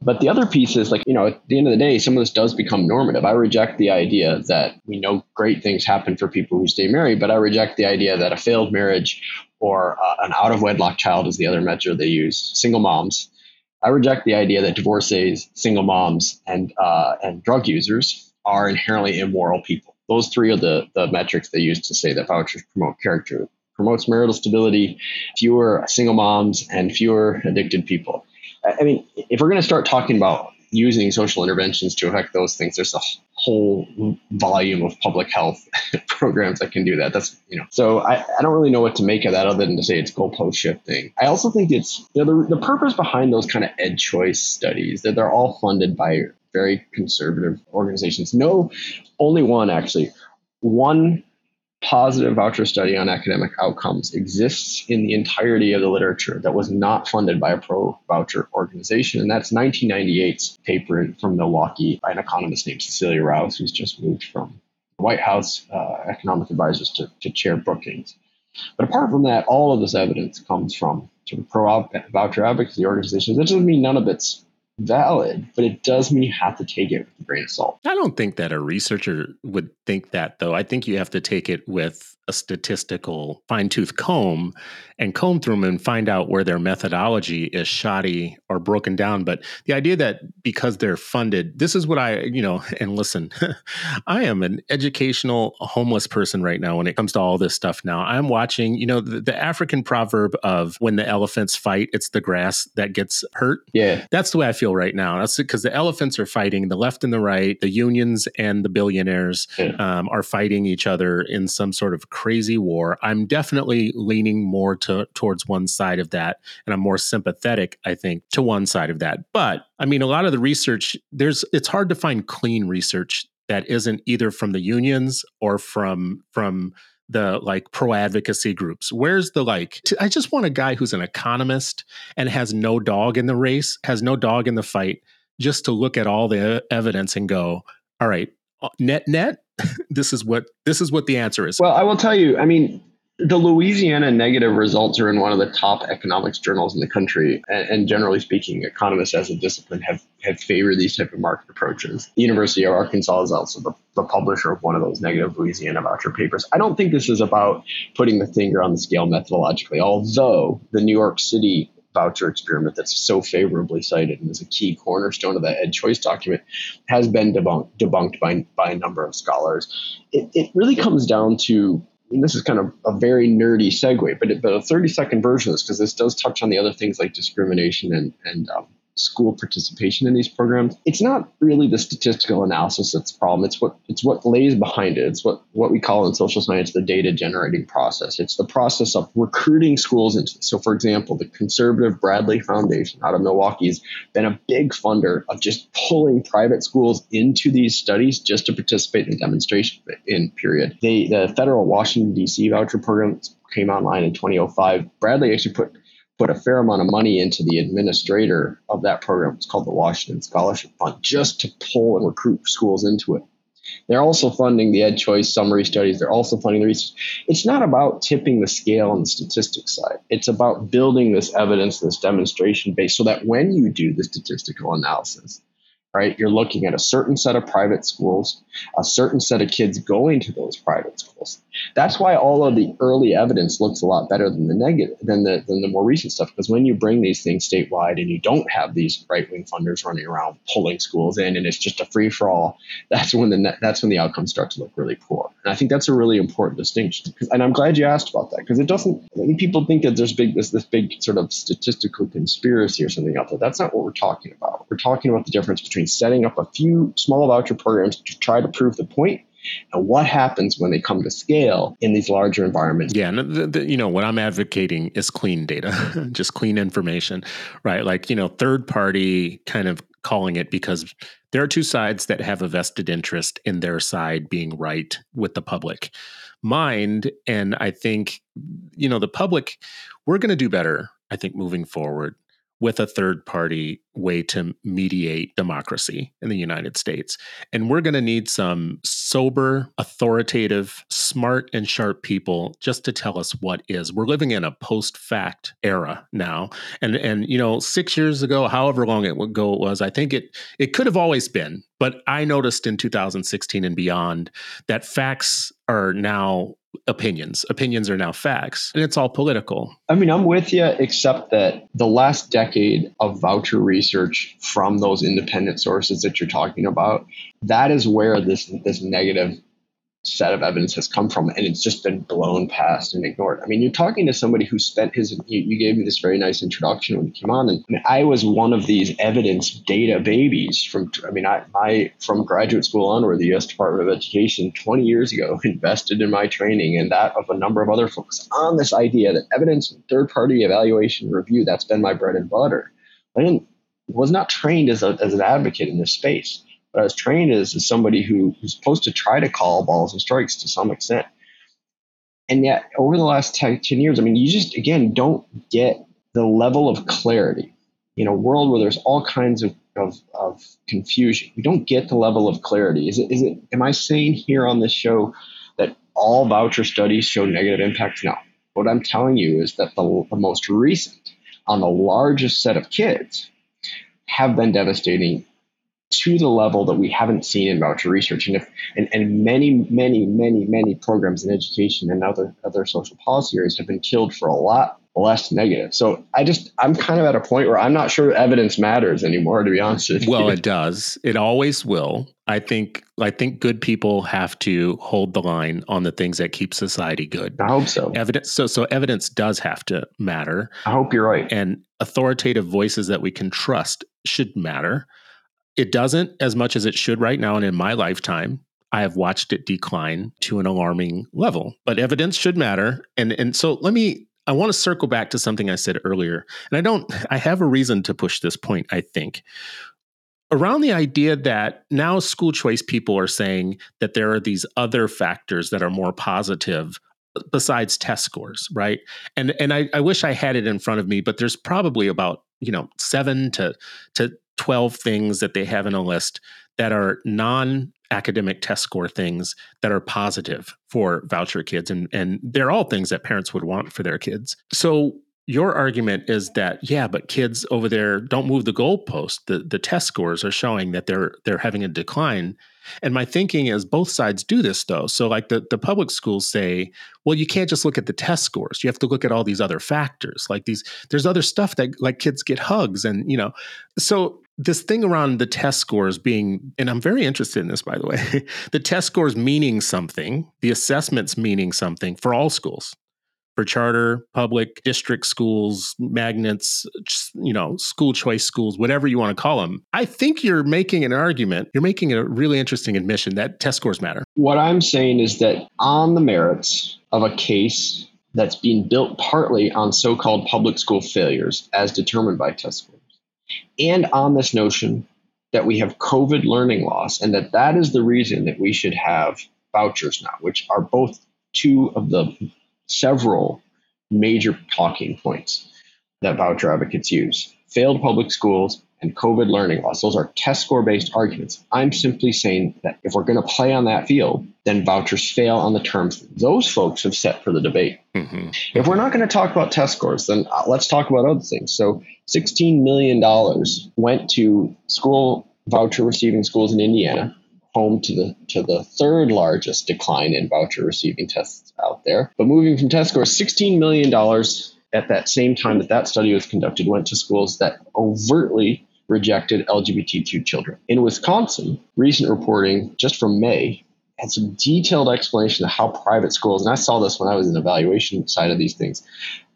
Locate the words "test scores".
427.78-428.48, 449.58-450.24, 457.92-458.62, 465.26-465.98, 468.60-469.16, 483.40-483.82, 492.30-492.77, 519.52-520.06, 532.68-533.18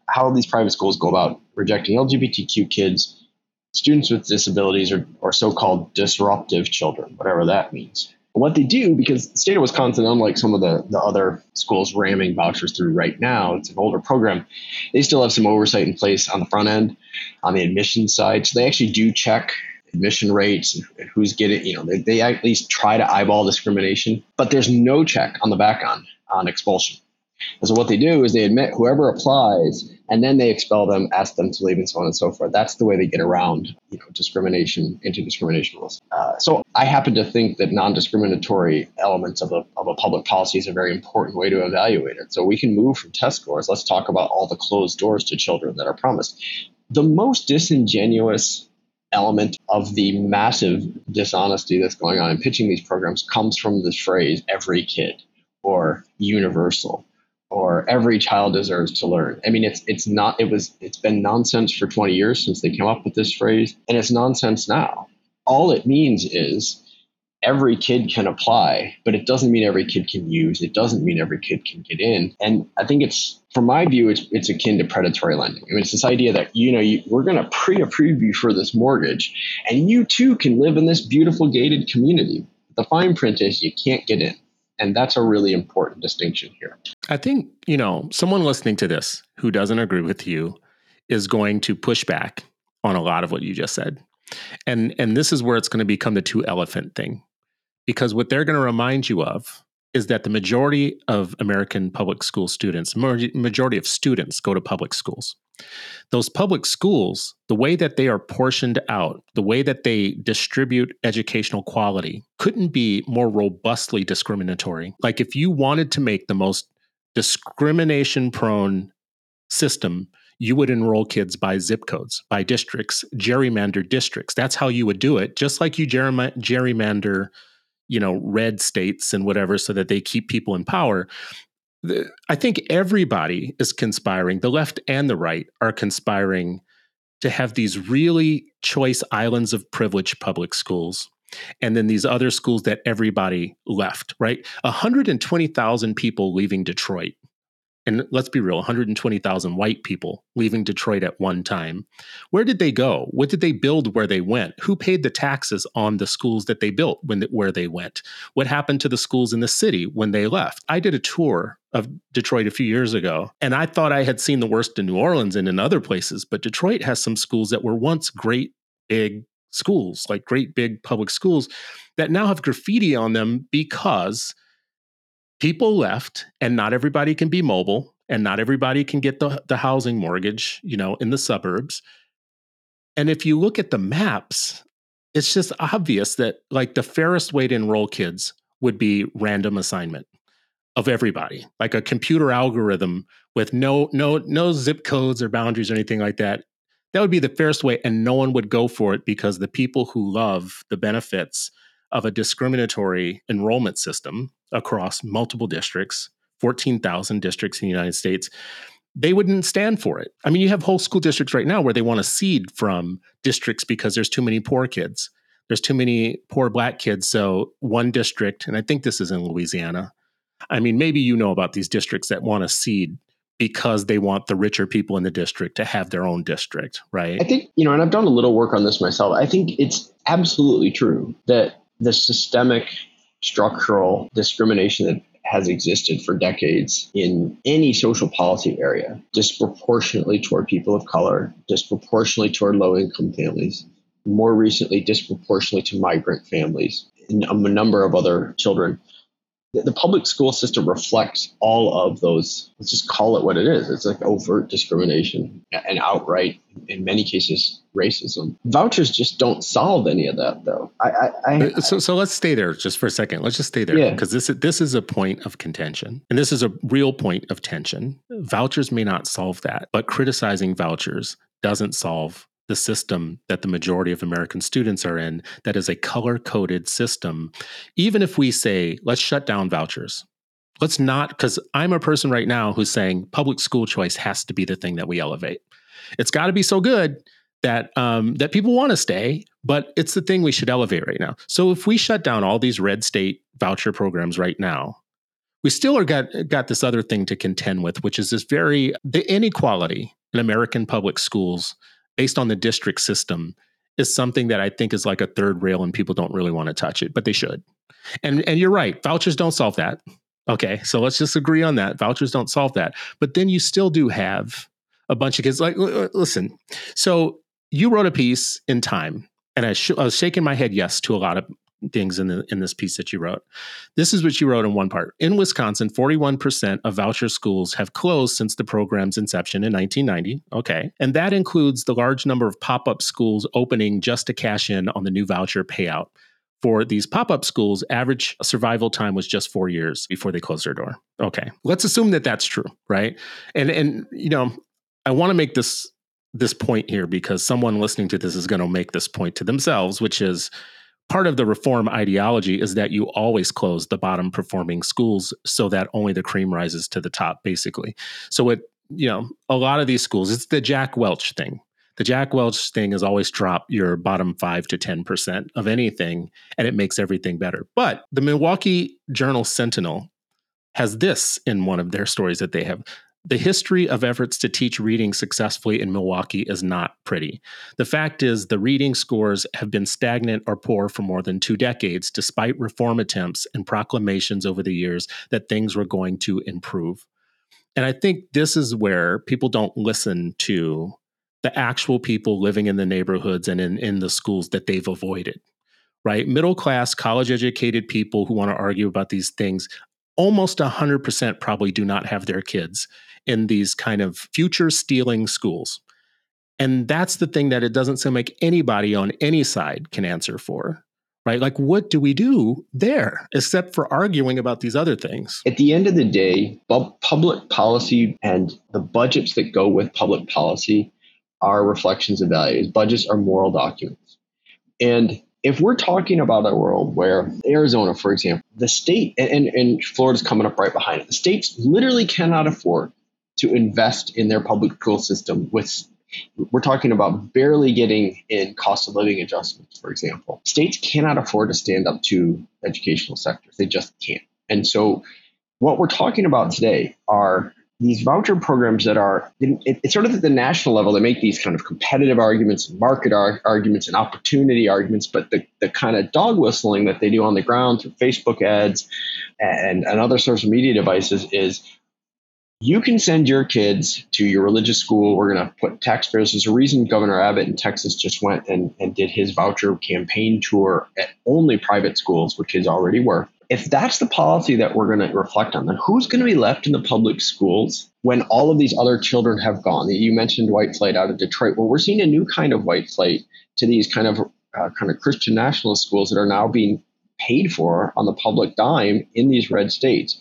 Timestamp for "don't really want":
305.94-306.48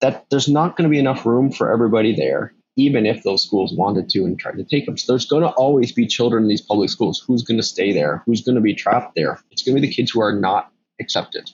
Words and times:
that 0.00 0.26
there's 0.30 0.48
not 0.48 0.76
going 0.76 0.88
to 0.88 0.92
be 0.92 0.98
enough 0.98 1.26
room 1.26 1.52
for 1.52 1.72
everybody 1.72 2.14
there, 2.14 2.54
even 2.76 3.06
if 3.06 3.22
those 3.22 3.44
schools 3.44 3.72
wanted 3.74 4.08
to 4.10 4.24
and 4.24 4.38
tried 4.38 4.56
to 4.56 4.64
take 4.64 4.86
them. 4.86 4.96
So 4.96 5.12
there's 5.12 5.26
going 5.26 5.42
to 5.42 5.50
always 5.50 5.92
be 5.92 6.06
children 6.06 6.44
in 6.44 6.48
these 6.48 6.62
public 6.62 6.90
schools. 6.90 7.22
Who's 7.26 7.42
going 7.42 7.58
to 7.58 7.62
stay 7.62 7.92
there? 7.92 8.22
Who's 8.26 8.42
going 8.42 8.54
to 8.54 8.60
be 8.60 8.74
trapped 8.74 9.14
there? 9.14 9.40
It's 9.50 9.62
going 9.62 9.76
to 9.76 9.80
be 9.80 9.86
the 9.86 9.94
kids 9.94 10.10
who 10.10 10.20
are 10.22 10.32
not 10.32 10.72
accepted. 11.00 11.50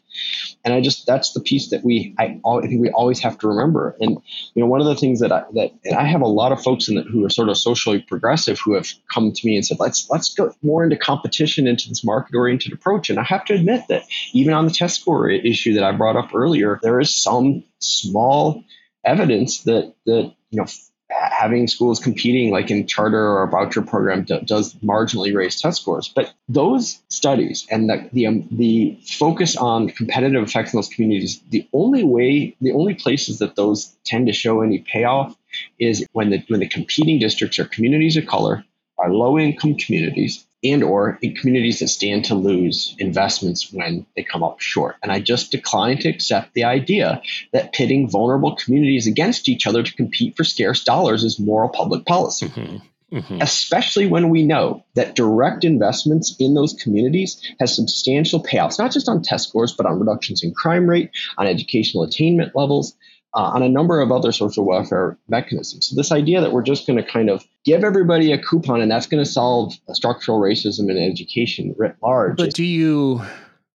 And 0.65 0.75
I 0.75 0.81
just 0.81 1.07
that's 1.07 1.33
the 1.33 1.41
piece 1.41 1.71
that 1.71 1.85
we 1.85 2.15
I, 2.19 2.41
I 2.45 2.61
think 2.63 2.81
we 2.81 2.91
always 2.91 3.21
have 3.21 3.39
to 3.39 3.49
remember. 3.49 3.97
And 4.01 4.19
you 4.55 4.63
know, 4.63 4.67
one 4.67 4.81
of 4.81 4.87
the 4.87 4.97
things 4.97 5.21
that 5.21 5.33
I 5.33 5.45
that 5.55 5.73
I 5.97 6.05
have 6.05 6.21
a 6.21 6.27
lot 6.27 6.53
of 6.53 6.63
folks 6.63 6.89
in 6.89 6.97
the, 6.97 7.03
who 7.03 7.25
are 7.25 7.31
sort 7.31 7.49
of 7.49 7.57
socially 7.57 8.01
progressive 8.01 8.59
who 8.59 8.75
have 8.75 8.89
come 9.13 9.33
to 9.33 9.47
me 9.47 9.57
and 9.57 9.65
said, 9.65 9.79
let's 9.81 10.09
let's 10.11 10.35
go 10.35 10.53
more 10.63 10.85
into 10.85 10.97
competition 10.97 11.67
into 11.67 11.89
this 11.89 12.05
market 12.05 12.35
oriented 12.35 12.73
approach. 12.73 13.11
And 13.11 13.19
I 13.19 13.25
have 13.25 13.45
to 13.47 13.55
admit 13.55 13.85
that 13.89 14.05
even 14.33 14.55
on 14.55 14.67
the 14.67 14.73
test 14.73 15.01
score 15.01 15.31
issue 15.31 15.75
that 15.75 15.85
I 15.85 15.93
brought 15.93 16.17
up 16.17 16.35
earlier, 16.35 16.81
there 16.83 17.01
is 17.01 17.15
some 17.15 17.65
small 17.81 18.65
evidence 19.05 19.63
that 19.63 19.95
that 20.07 20.35
you 20.51 20.61
know 20.61 20.67
having 21.11 21.69
schools 21.69 22.01
competing 22.01 22.51
like 22.51 22.71
in 22.71 22.87
charter 22.87 23.39
or 23.39 23.49
voucher 23.49 23.83
program 23.83 24.25
do, 24.25 24.41
does 24.41 24.75
marginally 24.77 25.35
raise 25.35 25.61
test 25.61 25.83
scores. 25.83 26.09
But 26.09 26.33
those 26.49 27.01
studies 27.09 27.67
and 27.71 27.89
the 27.89 28.09
the, 28.13 28.27
um, 28.27 28.49
the 28.51 28.99
focus 29.05 29.57
on 29.57 29.89
competitive 29.89 30.43
effects 30.43 30.73
in 30.73 30.79
those 30.79 30.89
communities 30.89 31.41
the 31.51 31.67
only 31.73 32.05
way 32.05 32.57
the 32.61 32.73
only 32.73 32.95
places 32.95 33.39
that 33.39 33.57
those 33.57 33.97
tend 34.05 34.27
to 34.27 34.33
show 34.33 34.63
any 34.63 34.79
payoff 34.79 35.37
is 35.79 36.07
when 36.13 36.31
the 36.31 36.43
when 36.49 36.61
the 36.61 36.69
competing 36.69 37.19
districts 37.19 37.59
are 37.59 37.67
communities 37.67 38.17
of 38.17 38.27
color 38.27 38.65
are 38.99 39.13
low 39.13 39.39
income 39.39 39.75
communities 39.75 40.47
and 40.65 40.83
or 40.83 41.19
in 41.23 41.35
communities 41.35 41.81
that 41.81 41.89
stand 41.89 42.25
to 42.27 42.35
lose 42.35 42.97
investments 42.99 43.73
when 43.73 44.07
they 44.17 44.23
come 44.23 44.43
up 44.43 44.61
short. 44.61 44.97
And 45.03 45.13
I 45.13 45.21
just 45.21 45.51
decline 45.51 45.99
to 45.99 46.09
accept 46.09 46.55
the 46.55 46.65
idea 46.65 47.23
that 47.53 47.73
pitting 47.73 48.09
vulnerable 48.09 48.57
communities 48.57 49.07
against 49.07 49.49
each 49.49 49.67
other 49.67 49.83
to 49.83 49.95
compete 49.95 50.37
for 50.37 50.45
scarce 50.45 50.83
dollars 50.83 51.25
is 51.25 51.39
moral 51.39 51.69
public 51.69 52.07
policy. 52.07 52.49
Mm-hmm. 52.49 52.77
Mm-hmm. 53.13 53.41
Especially 53.41 54.09
when 54.09 54.31
we 54.31 54.45
know 54.45 54.85
that 54.95 55.15
direct 55.15 55.63
investments 55.63 56.35
in 56.41 56.55
those 56.55 56.73
communities 56.73 57.41
has 57.61 57.77
substantial 57.77 58.43
payouts, 58.43 58.81
not 58.81 58.91
just 58.91 59.09
on 59.09 59.23
test 59.23 59.49
scores, 59.49 59.73
but 59.73 59.87
on 59.87 60.01
reductions 60.01 60.43
in 60.43 60.53
crime 60.53 60.91
rate, 60.91 61.11
on 61.39 61.47
educational 61.47 62.03
attainment 62.03 62.57
levels, 62.57 62.97
uh, 63.37 63.53
on 63.55 63.63
a 63.63 63.69
number 63.69 64.01
of 64.01 64.11
other 64.11 64.33
social 64.33 64.65
welfare 64.65 65.19
mechanisms. 65.29 65.89
So, 65.89 65.95
this 65.95 66.11
idea 66.11 66.41
that 66.41 66.53
we're 66.53 66.63
just 66.63 66.87
going 66.87 66.97
to 66.97 67.09
kind 67.09 67.29
of 67.29 67.45
give 67.65 67.85
everybody 67.85 68.33
a 68.33 68.43
coupon 68.43 68.81
and 68.81 68.91
that's 68.91 69.07
going 69.07 69.23
to 69.23 69.31
solve 69.31 69.75
structural 69.93 70.41
racism 70.41 70.91
in 70.91 70.99
education 70.99 71.75
writ 71.77 71.97
large. 72.03 72.37
But 72.37 72.55
do 72.55 72.65
you 72.65 73.23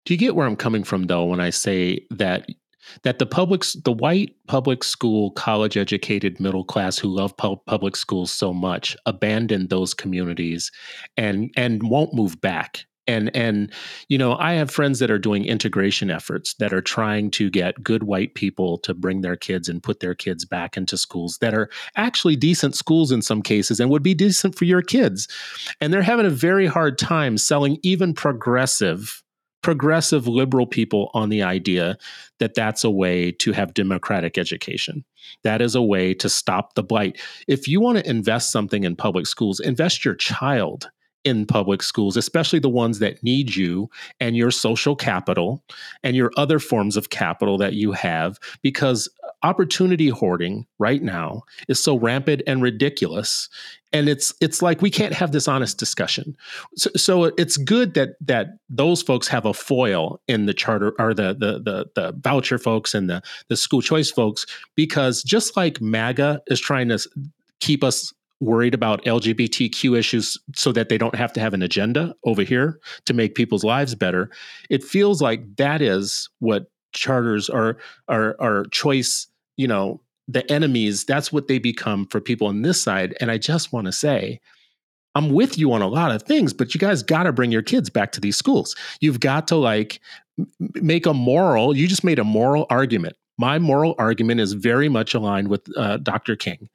do 0.05 0.13
you 0.15 0.17
get 0.17 0.35
where 0.35 0.47
I'm 0.47 0.55
coming 0.55 0.83
from 0.83 1.03
though 1.03 1.25
when 1.25 1.39
I 1.39 1.51
say 1.51 2.05
that 2.09 2.49
that 3.03 3.19
the 3.19 3.27
public 3.27 3.63
the 3.85 3.91
white 3.91 4.35
public 4.47 4.83
school 4.83 5.31
college 5.31 5.77
educated 5.77 6.39
middle 6.39 6.65
class 6.65 6.97
who 6.97 7.07
love 7.07 7.37
pu- 7.37 7.61
public 7.67 7.95
schools 7.95 8.31
so 8.31 8.53
much 8.53 8.97
abandon 9.05 9.67
those 9.67 9.93
communities 9.93 10.71
and 11.17 11.51
and 11.55 11.83
won't 11.83 12.15
move 12.15 12.41
back 12.41 12.85
and 13.07 13.35
and 13.35 13.71
you 14.07 14.17
know 14.17 14.35
i 14.37 14.53
have 14.53 14.69
friends 14.69 14.99
that 14.99 15.11
are 15.11 15.19
doing 15.19 15.45
integration 15.45 16.09
efforts 16.09 16.53
that 16.55 16.73
are 16.73 16.81
trying 16.81 17.31
to 17.31 17.49
get 17.49 17.83
good 17.83 18.03
white 18.03 18.35
people 18.35 18.77
to 18.77 18.93
bring 18.93 19.21
their 19.21 19.35
kids 19.35 19.67
and 19.67 19.83
put 19.83 19.99
their 19.99 20.15
kids 20.15 20.45
back 20.45 20.77
into 20.77 20.97
schools 20.97 21.37
that 21.41 21.53
are 21.53 21.69
actually 21.95 22.35
decent 22.35 22.75
schools 22.75 23.11
in 23.11 23.21
some 23.21 23.41
cases 23.41 23.79
and 23.79 23.89
would 23.89 24.03
be 24.03 24.13
decent 24.13 24.55
for 24.55 24.65
your 24.65 24.81
kids 24.81 25.27
and 25.79 25.93
they're 25.93 26.01
having 26.01 26.25
a 26.25 26.29
very 26.29 26.67
hard 26.67 26.97
time 26.97 27.37
selling 27.37 27.77
even 27.83 28.13
progressive 28.13 29.23
progressive 29.61 30.27
liberal 30.27 30.65
people 30.65 31.11
on 31.13 31.29
the 31.29 31.43
idea 31.43 31.97
that 32.39 32.55
that's 32.55 32.83
a 32.83 32.89
way 32.89 33.31
to 33.31 33.51
have 33.51 33.73
democratic 33.73 34.37
education. 34.37 35.05
That 35.43 35.61
is 35.61 35.75
a 35.75 35.81
way 35.81 36.13
to 36.15 36.29
stop 36.29 36.73
the 36.73 36.83
blight. 36.83 37.21
If 37.47 37.67
you 37.67 37.79
want 37.79 37.99
to 37.99 38.09
invest 38.09 38.51
something 38.51 38.83
in 38.83 38.95
public 38.95 39.27
schools, 39.27 39.59
invest 39.59 40.03
your 40.03 40.15
child 40.15 40.89
in 41.23 41.45
public 41.45 41.83
schools, 41.83 42.17
especially 42.17 42.59
the 42.59 42.69
ones 42.69 42.99
that 42.99 43.21
need 43.21 43.55
you 43.55 43.89
and 44.19 44.35
your 44.35 44.51
social 44.51 44.95
capital 44.95 45.63
and 46.03 46.15
your 46.15 46.31
other 46.37 46.59
forms 46.59 46.97
of 46.97 47.09
capital 47.09 47.57
that 47.57 47.73
you 47.73 47.91
have, 47.91 48.39
because 48.61 49.07
opportunity 49.43 50.09
hoarding 50.09 50.65
right 50.79 51.01
now 51.01 51.43
is 51.67 51.83
so 51.83 51.97
rampant 51.97 52.41
and 52.47 52.61
ridiculous. 52.61 53.49
And 53.93 54.07
it's 54.07 54.33
it's 54.39 54.61
like 54.61 54.81
we 54.81 54.89
can't 54.89 55.13
have 55.13 55.31
this 55.31 55.47
honest 55.47 55.77
discussion. 55.77 56.35
So, 56.75 56.89
so 56.95 57.23
it's 57.25 57.57
good 57.57 57.93
that 57.95 58.11
that 58.21 58.57
those 58.69 59.01
folks 59.01 59.27
have 59.27 59.45
a 59.45 59.53
foil 59.53 60.21
in 60.27 60.45
the 60.45 60.53
charter 60.53 60.93
or 60.97 61.13
the 61.13 61.33
the 61.33 61.59
the, 61.59 61.85
the 61.95 62.13
voucher 62.21 62.57
folks 62.57 62.93
and 62.93 63.09
the 63.09 63.21
the 63.49 63.57
school 63.57 63.81
choice 63.81 64.09
folks, 64.09 64.45
because 64.75 65.23
just 65.23 65.57
like 65.57 65.81
MAGA 65.81 66.41
is 66.47 66.59
trying 66.59 66.87
to 66.89 66.99
keep 67.59 67.83
us 67.83 68.13
worried 68.41 68.73
about 68.73 69.05
LGBTQ 69.05 69.97
issues 69.97 70.37
so 70.55 70.71
that 70.73 70.89
they 70.89 70.97
don't 70.97 71.15
have 71.15 71.31
to 71.33 71.39
have 71.39 71.53
an 71.53 71.61
agenda 71.61 72.13
over 72.25 72.41
here 72.41 72.79
to 73.05 73.13
make 73.13 73.35
people's 73.35 73.63
lives 73.63 73.95
better. 73.95 74.29
It 74.69 74.83
feels 74.83 75.21
like 75.21 75.55
that 75.55 75.81
is 75.81 76.29
what 76.39 76.69
charters 76.91 77.49
are 77.49 77.77
are 78.09 78.35
are 78.39 78.65
choice, 78.71 79.27
you 79.55 79.67
know, 79.67 80.01
the 80.27 80.49
enemies, 80.51 81.05
that's 81.05 81.31
what 81.31 81.47
they 81.47 81.59
become 81.59 82.07
for 82.07 82.19
people 82.19 82.47
on 82.47 82.63
this 82.63 82.81
side. 82.81 83.15
And 83.21 83.31
I 83.31 83.37
just 83.37 83.71
want 83.71 83.85
to 83.85 83.91
say, 83.91 84.39
I'm 85.13 85.31
with 85.31 85.57
you 85.57 85.71
on 85.73 85.81
a 85.81 85.87
lot 85.87 86.11
of 86.11 86.23
things, 86.23 86.53
but 86.53 86.73
you 86.73 86.79
guys 86.79 87.03
got 87.03 87.23
to 87.23 87.33
bring 87.33 87.51
your 87.51 87.61
kids 87.61 87.89
back 87.89 88.11
to 88.13 88.21
these 88.21 88.37
schools. 88.37 88.75
You've 89.01 89.19
got 89.19 89.47
to 89.49 89.55
like 89.55 89.99
make 90.59 91.05
a 91.05 91.13
moral, 91.13 91.75
you 91.75 91.87
just 91.87 92.03
made 92.03 92.19
a 92.19 92.23
moral 92.23 92.65
argument. 92.69 93.15
My 93.37 93.59
moral 93.59 93.95
argument 93.97 94.39
is 94.39 94.53
very 94.53 94.87
much 94.87 95.13
aligned 95.13 95.49
with 95.49 95.65
uh, 95.77 95.97
Dr. 95.97 96.35
King 96.35 96.69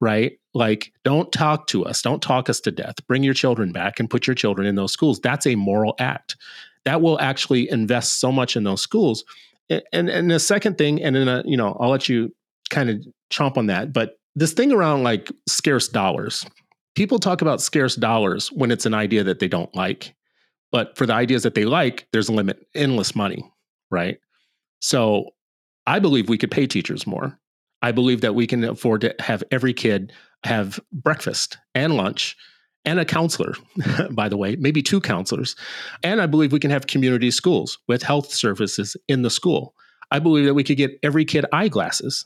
right? 0.00 0.38
Like, 0.54 0.92
don't 1.04 1.30
talk 1.32 1.66
to 1.68 1.84
us, 1.84 2.02
don't 2.02 2.22
talk 2.22 2.48
us 2.48 2.60
to 2.60 2.70
death. 2.70 2.94
Bring 3.06 3.22
your 3.22 3.34
children 3.34 3.72
back 3.72 4.00
and 4.00 4.08
put 4.10 4.26
your 4.26 4.34
children 4.34 4.66
in 4.66 4.74
those 4.74 4.92
schools. 4.92 5.20
That's 5.20 5.46
a 5.46 5.54
moral 5.54 5.94
act. 5.98 6.36
That 6.84 7.02
will 7.02 7.20
actually 7.20 7.70
invest 7.70 8.20
so 8.20 8.32
much 8.32 8.56
in 8.56 8.64
those 8.64 8.80
schools. 8.80 9.24
And 9.92 10.08
and 10.08 10.30
the 10.30 10.40
second 10.40 10.78
thing, 10.78 11.02
and 11.02 11.14
then 11.14 11.28
uh, 11.28 11.42
you 11.44 11.56
know, 11.56 11.76
I'll 11.78 11.90
let 11.90 12.08
you 12.08 12.34
kind 12.70 12.88
of 12.88 13.06
chomp 13.30 13.56
on 13.56 13.66
that. 13.66 13.92
But 13.92 14.18
this 14.34 14.52
thing 14.52 14.72
around 14.72 15.02
like 15.02 15.30
scarce 15.46 15.88
dollars, 15.88 16.46
people 16.94 17.18
talk 17.18 17.42
about 17.42 17.60
scarce 17.60 17.94
dollars 17.94 18.50
when 18.52 18.70
it's 18.70 18.86
an 18.86 18.94
idea 18.94 19.24
that 19.24 19.40
they 19.40 19.48
don't 19.48 19.74
like. 19.74 20.14
But 20.70 20.96
for 20.96 21.06
the 21.06 21.14
ideas 21.14 21.42
that 21.42 21.54
they 21.54 21.64
like, 21.64 22.06
there's 22.12 22.28
a 22.28 22.32
limit, 22.32 22.66
endless 22.74 23.14
money, 23.14 23.50
right? 23.90 24.18
So 24.80 25.30
I 25.86 25.98
believe 25.98 26.28
we 26.28 26.38
could 26.38 26.50
pay 26.50 26.66
teachers 26.66 27.06
more. 27.06 27.38
I 27.82 27.92
believe 27.92 28.20
that 28.22 28.34
we 28.34 28.46
can 28.46 28.64
afford 28.64 29.02
to 29.02 29.14
have 29.20 29.42
every 29.50 29.72
kid 29.72 30.12
have 30.44 30.80
breakfast 30.92 31.58
and 31.74 31.96
lunch 31.96 32.36
and 32.84 32.98
a 32.98 33.04
counselor, 33.04 33.54
by 34.10 34.28
the 34.28 34.36
way, 34.36 34.56
maybe 34.56 34.82
two 34.82 35.00
counselors. 35.00 35.56
And 36.02 36.20
I 36.20 36.26
believe 36.26 36.52
we 36.52 36.60
can 36.60 36.70
have 36.70 36.86
community 36.86 37.30
schools 37.30 37.78
with 37.88 38.02
health 38.02 38.32
services 38.32 38.96
in 39.08 39.22
the 39.22 39.30
school. 39.30 39.74
I 40.10 40.20
believe 40.20 40.46
that 40.46 40.54
we 40.54 40.64
could 40.64 40.76
get 40.76 40.98
every 41.02 41.24
kid 41.24 41.44
eyeglasses. 41.52 42.24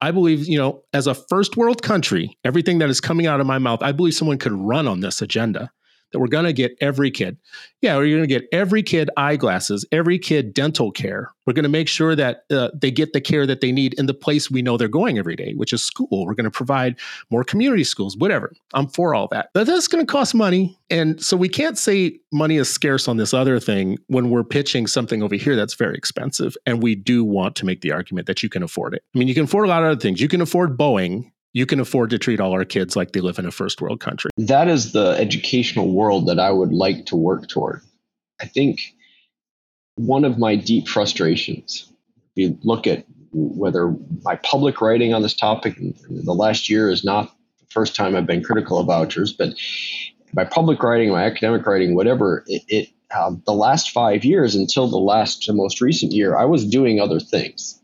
I 0.00 0.12
believe, 0.12 0.46
you 0.46 0.56
know, 0.56 0.84
as 0.92 1.06
a 1.06 1.14
first 1.14 1.56
world 1.56 1.82
country, 1.82 2.36
everything 2.44 2.78
that 2.78 2.88
is 2.88 3.00
coming 3.00 3.26
out 3.26 3.40
of 3.40 3.46
my 3.46 3.58
mouth, 3.58 3.82
I 3.82 3.92
believe 3.92 4.14
someone 4.14 4.38
could 4.38 4.52
run 4.52 4.86
on 4.86 5.00
this 5.00 5.20
agenda 5.20 5.70
that 6.12 6.18
we're 6.18 6.26
going 6.26 6.44
to 6.44 6.52
get 6.52 6.76
every 6.80 7.10
kid. 7.10 7.36
Yeah, 7.80 7.96
we're 7.96 8.08
going 8.08 8.22
to 8.22 8.26
get 8.26 8.48
every 8.52 8.82
kid 8.82 9.10
eyeglasses, 9.16 9.84
every 9.92 10.18
kid 10.18 10.52
dental 10.54 10.90
care. 10.90 11.32
We're 11.46 11.52
going 11.52 11.64
to 11.64 11.68
make 11.68 11.88
sure 11.88 12.16
that 12.16 12.44
uh, 12.50 12.70
they 12.74 12.90
get 12.90 13.12
the 13.12 13.20
care 13.20 13.46
that 13.46 13.60
they 13.60 13.72
need 13.72 13.94
in 13.94 14.06
the 14.06 14.14
place 14.14 14.50
we 14.50 14.62
know 14.62 14.76
they're 14.76 14.88
going 14.88 15.18
every 15.18 15.36
day, 15.36 15.54
which 15.54 15.72
is 15.72 15.82
school. 15.82 16.26
We're 16.26 16.34
going 16.34 16.44
to 16.44 16.50
provide 16.50 16.96
more 17.30 17.44
community 17.44 17.84
schools, 17.84 18.16
whatever. 18.16 18.52
I'm 18.74 18.88
for 18.88 19.14
all 19.14 19.28
that. 19.28 19.50
But 19.54 19.66
that's 19.66 19.88
going 19.88 20.04
to 20.04 20.10
cost 20.10 20.34
money. 20.34 20.78
And 20.90 21.22
so 21.22 21.36
we 21.36 21.48
can't 21.48 21.78
say 21.78 22.18
money 22.32 22.56
is 22.56 22.68
scarce 22.68 23.08
on 23.08 23.16
this 23.16 23.32
other 23.32 23.60
thing 23.60 23.98
when 24.08 24.30
we're 24.30 24.44
pitching 24.44 24.86
something 24.86 25.22
over 25.22 25.36
here 25.36 25.56
that's 25.56 25.74
very 25.74 25.96
expensive. 25.96 26.56
And 26.66 26.82
we 26.82 26.94
do 26.94 27.24
want 27.24 27.56
to 27.56 27.66
make 27.66 27.80
the 27.80 27.92
argument 27.92 28.26
that 28.26 28.42
you 28.42 28.48
can 28.48 28.62
afford 28.62 28.94
it. 28.94 29.02
I 29.14 29.18
mean, 29.18 29.28
you 29.28 29.34
can 29.34 29.44
afford 29.44 29.66
a 29.66 29.68
lot 29.68 29.82
of 29.82 29.90
other 29.90 30.00
things. 30.00 30.20
You 30.20 30.28
can 30.28 30.40
afford 30.40 30.76
Boeing 30.76 31.30
you 31.52 31.66
can 31.66 31.80
afford 31.80 32.10
to 32.10 32.18
treat 32.18 32.40
all 32.40 32.52
our 32.52 32.64
kids 32.64 32.96
like 32.96 33.12
they 33.12 33.20
live 33.20 33.38
in 33.38 33.46
a 33.46 33.50
first 33.50 33.80
world 33.80 34.00
country. 34.00 34.30
That 34.36 34.68
is 34.68 34.92
the 34.92 35.16
educational 35.18 35.92
world 35.92 36.26
that 36.26 36.38
I 36.38 36.50
would 36.50 36.72
like 36.72 37.06
to 37.06 37.16
work 37.16 37.48
toward. 37.48 37.82
I 38.40 38.46
think 38.46 38.80
one 39.96 40.24
of 40.24 40.38
my 40.38 40.54
deep 40.54 40.88
frustrations, 40.88 41.90
if 42.24 42.30
you 42.36 42.58
look 42.62 42.86
at 42.86 43.04
whether 43.32 43.94
my 44.22 44.36
public 44.36 44.80
writing 44.80 45.12
on 45.12 45.22
this 45.22 45.34
topic 45.34 45.76
the 45.78 46.34
last 46.34 46.70
year 46.70 46.90
is 46.90 47.04
not 47.04 47.34
the 47.60 47.66
first 47.68 47.94
time 47.94 48.16
I've 48.16 48.26
been 48.26 48.42
critical 48.42 48.78
of 48.78 48.86
vouchers, 48.86 49.32
but 49.32 49.54
my 50.32 50.44
public 50.44 50.82
writing, 50.82 51.10
my 51.10 51.24
academic 51.24 51.66
writing, 51.66 51.94
whatever, 51.94 52.44
it, 52.46 52.62
it 52.68 52.88
um, 53.16 53.42
the 53.46 53.54
last 53.54 53.90
five 53.90 54.24
years 54.24 54.54
until 54.54 54.86
the 54.86 54.98
last, 54.98 55.46
the 55.46 55.54
most 55.54 55.80
recent 55.80 56.12
year, 56.12 56.36
I 56.36 56.44
was 56.44 56.66
doing 56.66 57.00
other 57.00 57.20
things 57.20 57.77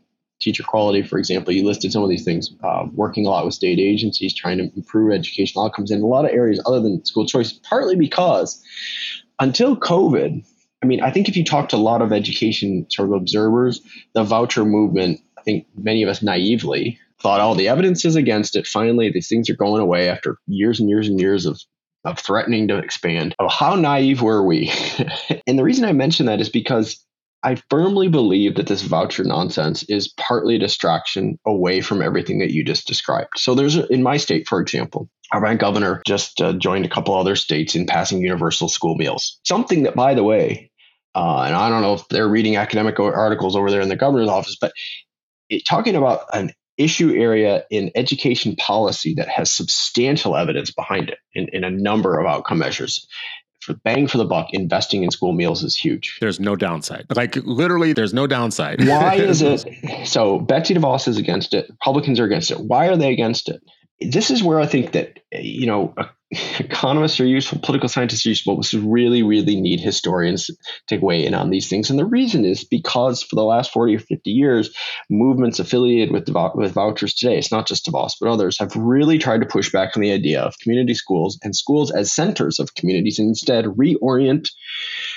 teacher 0.45 0.63
quality, 0.63 1.01
for 1.01 1.17
example, 1.17 1.51
you 1.51 1.65
listed 1.65 1.91
some 1.91 2.03
of 2.03 2.09
these 2.09 2.23
things, 2.23 2.53
uh, 2.63 2.85
working 2.93 3.25
a 3.25 3.29
lot 3.29 3.43
with 3.43 3.55
state 3.55 3.79
agencies, 3.79 4.33
trying 4.33 4.59
to 4.59 4.71
improve 4.75 5.11
educational 5.11 5.65
outcomes 5.65 5.89
in 5.89 6.01
a 6.01 6.05
lot 6.05 6.23
of 6.23 6.31
areas 6.31 6.61
other 6.67 6.79
than 6.79 7.03
school 7.03 7.25
choice, 7.25 7.51
partly 7.51 7.95
because 7.95 8.63
until 9.39 9.75
COVID, 9.75 10.45
I 10.83 10.85
mean, 10.85 11.01
I 11.01 11.09
think 11.09 11.27
if 11.27 11.35
you 11.35 11.43
talk 11.43 11.69
to 11.69 11.75
a 11.75 11.77
lot 11.77 12.03
of 12.03 12.13
education 12.13 12.85
sort 12.91 13.09
of 13.09 13.15
observers, 13.15 13.81
the 14.13 14.23
voucher 14.23 14.65
movement, 14.65 15.19
I 15.35 15.41
think 15.41 15.65
many 15.75 16.03
of 16.03 16.09
us 16.09 16.21
naively 16.21 16.99
thought, 17.19 17.41
oh, 17.41 17.55
the 17.55 17.67
evidence 17.67 18.05
is 18.05 18.15
against 18.15 18.55
it. 18.55 18.67
Finally, 18.67 19.11
these 19.11 19.27
things 19.27 19.49
are 19.49 19.55
going 19.55 19.81
away 19.81 20.09
after 20.09 20.37
years 20.45 20.79
and 20.79 20.89
years 20.89 21.07
and 21.07 21.19
years 21.19 21.45
of 21.45 21.59
of 22.03 22.19
threatening 22.19 22.67
to 22.67 22.77
expand. 22.77 23.33
Oh, 23.39 23.49
how 23.49 23.75
naive 23.75 24.21
were 24.21 24.45
we? 24.45 24.71
and 25.47 25.57
the 25.57 25.63
reason 25.63 25.85
I 25.85 25.91
mention 25.91 26.27
that 26.27 26.39
is 26.39 26.49
because 26.49 27.03
I 27.45 27.61
firmly 27.69 28.07
believe 28.07 28.55
that 28.55 28.65
this 28.65 28.81
voucher 28.81 29.23
nonsense 29.23 29.83
is 29.83 30.07
partly 30.07 30.55
a 30.55 30.59
distraction 30.59 31.37
away 31.45 31.79
from 31.79 32.01
everything 32.01 32.39
that 32.39 32.51
you 32.51 32.63
just 32.63 32.87
described. 32.87 33.29
So 33.37 33.53
there's 33.53 33.75
in 33.75 34.01
my 34.01 34.17
state, 34.17 34.47
for 34.47 34.59
example, 34.59 35.11
our 35.31 35.55
governor 35.55 36.01
just 36.07 36.41
uh, 36.41 36.53
joined 36.53 36.85
a 36.85 36.89
couple 36.89 37.13
other 37.13 37.35
states 37.35 37.75
in 37.75 37.85
passing 37.85 38.19
universal 38.19 38.67
school 38.67 38.95
meals. 38.95 39.39
Something 39.43 39.83
that, 39.83 39.93
by 39.93 40.15
the 40.15 40.23
way, 40.23 40.71
uh, 41.13 41.43
and 41.45 41.53
I 41.53 41.69
don't 41.69 41.83
know 41.83 41.93
if 41.93 42.07
they're 42.07 42.27
reading 42.27 42.55
academic 42.55 42.99
articles 42.99 43.55
over 43.55 43.69
there 43.69 43.81
in 43.81 43.89
the 43.89 43.95
governor's 43.95 44.27
office, 44.27 44.57
but 44.59 44.73
it, 45.47 45.67
talking 45.67 45.95
about 45.95 46.21
an 46.33 46.51
issue 46.77 47.13
area 47.15 47.63
in 47.69 47.91
education 47.93 48.55
policy 48.55 49.13
that 49.17 49.29
has 49.29 49.51
substantial 49.51 50.35
evidence 50.35 50.71
behind 50.71 51.09
it 51.09 51.19
in, 51.35 51.47
in 51.53 51.63
a 51.63 51.69
number 51.69 52.19
of 52.19 52.25
outcome 52.25 52.57
measures 52.57 53.07
for 53.61 53.73
bang 53.73 54.07
for 54.07 54.17
the 54.17 54.25
buck, 54.25 54.49
investing 54.51 55.03
in 55.03 55.11
school 55.11 55.33
meals 55.33 55.63
is 55.63 55.75
huge. 55.75 56.17
There's 56.21 56.39
no 56.39 56.55
downside. 56.55 57.05
Like 57.15 57.35
literally, 57.37 57.93
there's 57.93 58.13
no 58.13 58.27
downside. 58.27 58.85
Why 58.87 59.15
is 59.15 59.41
it? 59.41 59.65
So 60.05 60.39
Betsy 60.39 60.75
DeVos 60.75 61.07
is 61.07 61.17
against 61.17 61.53
it. 61.53 61.69
Republicans 61.69 62.19
are 62.19 62.25
against 62.25 62.51
it. 62.51 62.59
Why 62.59 62.87
are 62.87 62.95
they 62.95 63.11
against 63.11 63.49
it? 63.49 63.61
This 63.99 64.29
is 64.29 64.43
where 64.43 64.59
I 64.59 64.67
think 64.67 64.91
that 64.91 65.19
you 65.31 65.65
know 65.65 65.95
economists 66.31 67.19
are 67.19 67.25
useful, 67.25 67.59
political 67.59 67.87
scientists 67.87 68.25
are 68.25 68.29
useful. 68.29 68.57
This 68.57 68.73
is 68.73 68.81
really, 68.81 69.21
really 69.21 69.59
need 69.59 69.79
historians 69.79 70.49
to 70.87 70.97
weigh 70.97 71.25
in 71.25 71.35
on 71.35 71.51
these 71.51 71.69
things. 71.69 71.89
And 71.89 71.99
the 71.99 72.05
reason 72.05 72.45
is 72.45 72.63
because 72.63 73.21
for 73.21 73.35
the 73.35 73.43
last 73.43 73.71
40 73.71 73.95
or 73.95 73.99
50 73.99 74.31
years, 74.31 74.75
movements 75.09 75.59
affiliated 75.59 76.11
with, 76.11 76.27
with 76.55 76.73
vouchers 76.73 77.13
today, 77.13 77.37
it's 77.37 77.51
not 77.51 77.67
just 77.67 77.85
DeVos, 77.85 78.13
but 78.19 78.29
others, 78.29 78.57
have 78.57 78.75
really 78.75 79.19
tried 79.19 79.41
to 79.41 79.47
push 79.47 79.71
back 79.71 79.95
on 79.95 80.01
the 80.01 80.11
idea 80.11 80.41
of 80.41 80.57
community 80.59 80.95
schools 80.95 81.37
and 81.43 81.55
schools 81.55 81.91
as 81.91 82.11
centers 82.11 82.59
of 82.59 82.73
communities 82.73 83.19
and 83.19 83.29
instead 83.29 83.65
reorient 83.65 84.49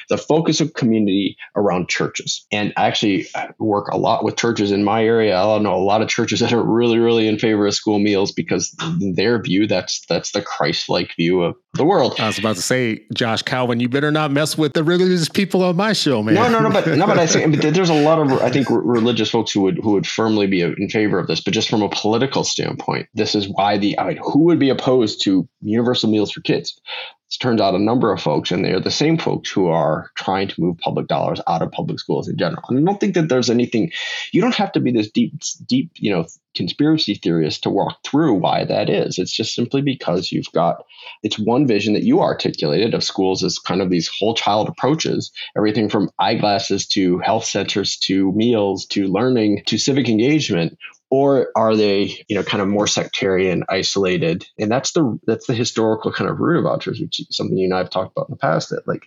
the 0.09 0.19
focus 0.19 0.61
of 0.61 0.75
community 0.75 1.37
around 1.57 1.89
churches. 1.89 2.47
And 2.51 2.73
I 2.77 2.87
actually 2.87 3.27
work 3.59 3.89
a 3.89 3.97
lot 3.97 4.25
with 4.25 4.37
churches 4.37 4.71
in 4.71 4.85
my 4.85 5.05
area. 5.05 5.37
I 5.37 5.59
know 5.59 5.75
a 5.75 5.77
lot 5.77 6.03
of 6.03 6.09
churches 6.09 6.41
that 6.41 6.53
are 6.53 6.63
really, 6.63 6.99
really 6.99 7.29
in 7.29 7.39
favor 7.39 7.67
of 7.67 7.75
school 7.75 7.99
meals 7.99 8.33
because 8.33 8.75
in 9.01 9.15
their 9.15 9.41
view, 9.41 9.67
that's 9.67 10.05
that's 10.09 10.33
the 10.33 10.43
Christ-like 10.43 11.15
view 11.17 11.43
of 11.43 11.57
the 11.75 11.85
world. 11.85 12.17
I 12.19 12.27
was 12.27 12.39
about 12.39 12.57
to 12.57 12.63
say, 12.63 13.01
Josh 13.15 13.43
Cowen, 13.43 13.81
you 13.81 13.89
better 13.89 14.11
not 14.11 14.31
mess 14.31 14.57
with 14.57 14.73
the 14.73 14.85
religious 14.85 15.29
people 15.29 15.63
on 15.63 15.77
my 15.77 15.93
show, 15.93 16.23
man. 16.23 16.35
No, 16.35 16.49
no, 16.49 16.61
no, 16.61 16.71
but 16.71 16.87
no, 16.87 17.07
but 17.07 17.19
I 17.19 17.27
think 17.29 17.61
but 17.61 17.75
there's 17.75 17.91
a 17.91 18.03
lot 18.03 18.19
of 18.19 18.33
I 18.41 18.51
think 18.51 18.69
religious 18.71 19.31
folks 19.31 19.53
who 19.53 19.63
would 19.63 19.79
who 19.79 19.93
would 19.93 20.07
firmly 20.07 20.47
be 20.47 20.63
in 20.63 20.89
favor 20.89 21.19
of 21.19 21.27
this. 21.27 21.41
But 21.41 21.55
just 21.55 21.69
from 21.69 21.83
a 21.83 21.89
political 21.89 22.45
standpoint, 22.45 23.09
this 23.15 23.35
is 23.35 23.49
why 23.49 23.79
the 23.79 23.99
I 23.99 24.09
mean, 24.09 24.19
who 24.23 24.45
would 24.45 24.59
be 24.59 24.71
opposed 24.71 25.23
to 25.25 25.49
universal 25.61 26.11
meals 26.11 26.31
for 26.31 26.41
kids? 26.41 26.81
It 27.31 27.39
turns 27.41 27.61
out 27.61 27.75
a 27.75 27.79
number 27.79 28.11
of 28.13 28.23
folks, 28.23 28.51
and 28.51 28.65
they're 28.65 28.81
the 28.81 28.91
same 28.91 29.19
folks 29.19 29.51
who 29.51 29.69
are 29.69 30.11
trying 30.15 30.49
to 30.49 30.61
move 30.61 30.79
public 30.79 31.09
dollars 31.09 31.41
out 31.47 31.61
of 31.61 31.71
public 31.71 32.01
schools 32.01 32.27
in 32.27 32.39
general. 32.39 32.63
And 32.69 32.79
I 32.79 32.83
don't 32.83 32.99
think 32.99 33.15
that 33.15 33.29
there's 33.29 33.51
anything. 33.51 33.93
You 34.33 34.41
don't 34.41 34.55
have 34.55 34.73
to 34.73 34.81
be 34.81 34.93
this 34.93 35.11
deep, 35.11 35.35
deep, 35.67 35.91
you 35.97 36.11
know, 36.11 36.27
conspiracy 36.55 37.15
theorist 37.15 37.63
to 37.63 37.71
walk 37.71 37.99
through 38.03 38.35
why 38.35 38.65
that 38.65 38.89
is. 38.89 39.19
It's 39.19 39.33
just 39.33 39.55
simply 39.55 39.83
because 39.83 40.33
you've 40.33 40.51
got 40.53 40.85
it's 41.23 41.39
one 41.39 41.67
vision 41.67 41.95
that 41.95 42.03
you 42.03 42.21
articulated 42.21 42.95
of 42.95 43.05
schools 43.05 43.45
as 43.45 43.59
kind 43.59 43.83
of 43.83 43.91
these 43.91 44.09
whole 44.09 44.35
child 44.35 44.69
approaches, 44.69 45.31
everything 45.57 45.89
from 45.89 46.11
eyeglasses 46.19 46.87
to 46.89 47.19
health 47.19 47.45
centers 47.45 47.97
to 47.99 48.33
meals 48.33 48.87
to 48.87 49.07
learning 49.07 49.63
to 49.67 49.79
civic 49.79 50.09
engagement, 50.09 50.79
or 51.11 51.49
are 51.57 51.75
they 51.75 52.25
you 52.29 52.37
know 52.37 52.43
kind 52.43 52.63
of 52.63 52.69
more 52.69 52.87
sectarian 52.87 53.65
isolated? 53.69 54.47
And 54.59 54.71
that's 54.71 54.93
the 54.93 55.19
that's 55.27 55.47
the 55.47 55.55
historical 55.55 56.13
kind 56.13 56.31
of 56.31 56.39
root 56.39 56.59
of 56.59 56.65
vouchers 56.65 57.01
which 57.01 57.21
is 57.21 57.27
something 57.31 57.57
you 57.57 57.65
and 57.65 57.75
i 57.75 57.79
have 57.79 57.91
talked 57.91 58.13
about 58.17 58.29
in 58.29 58.33
the 58.33 58.39
past 58.39 58.71
that 58.71 58.87
like 58.87 59.07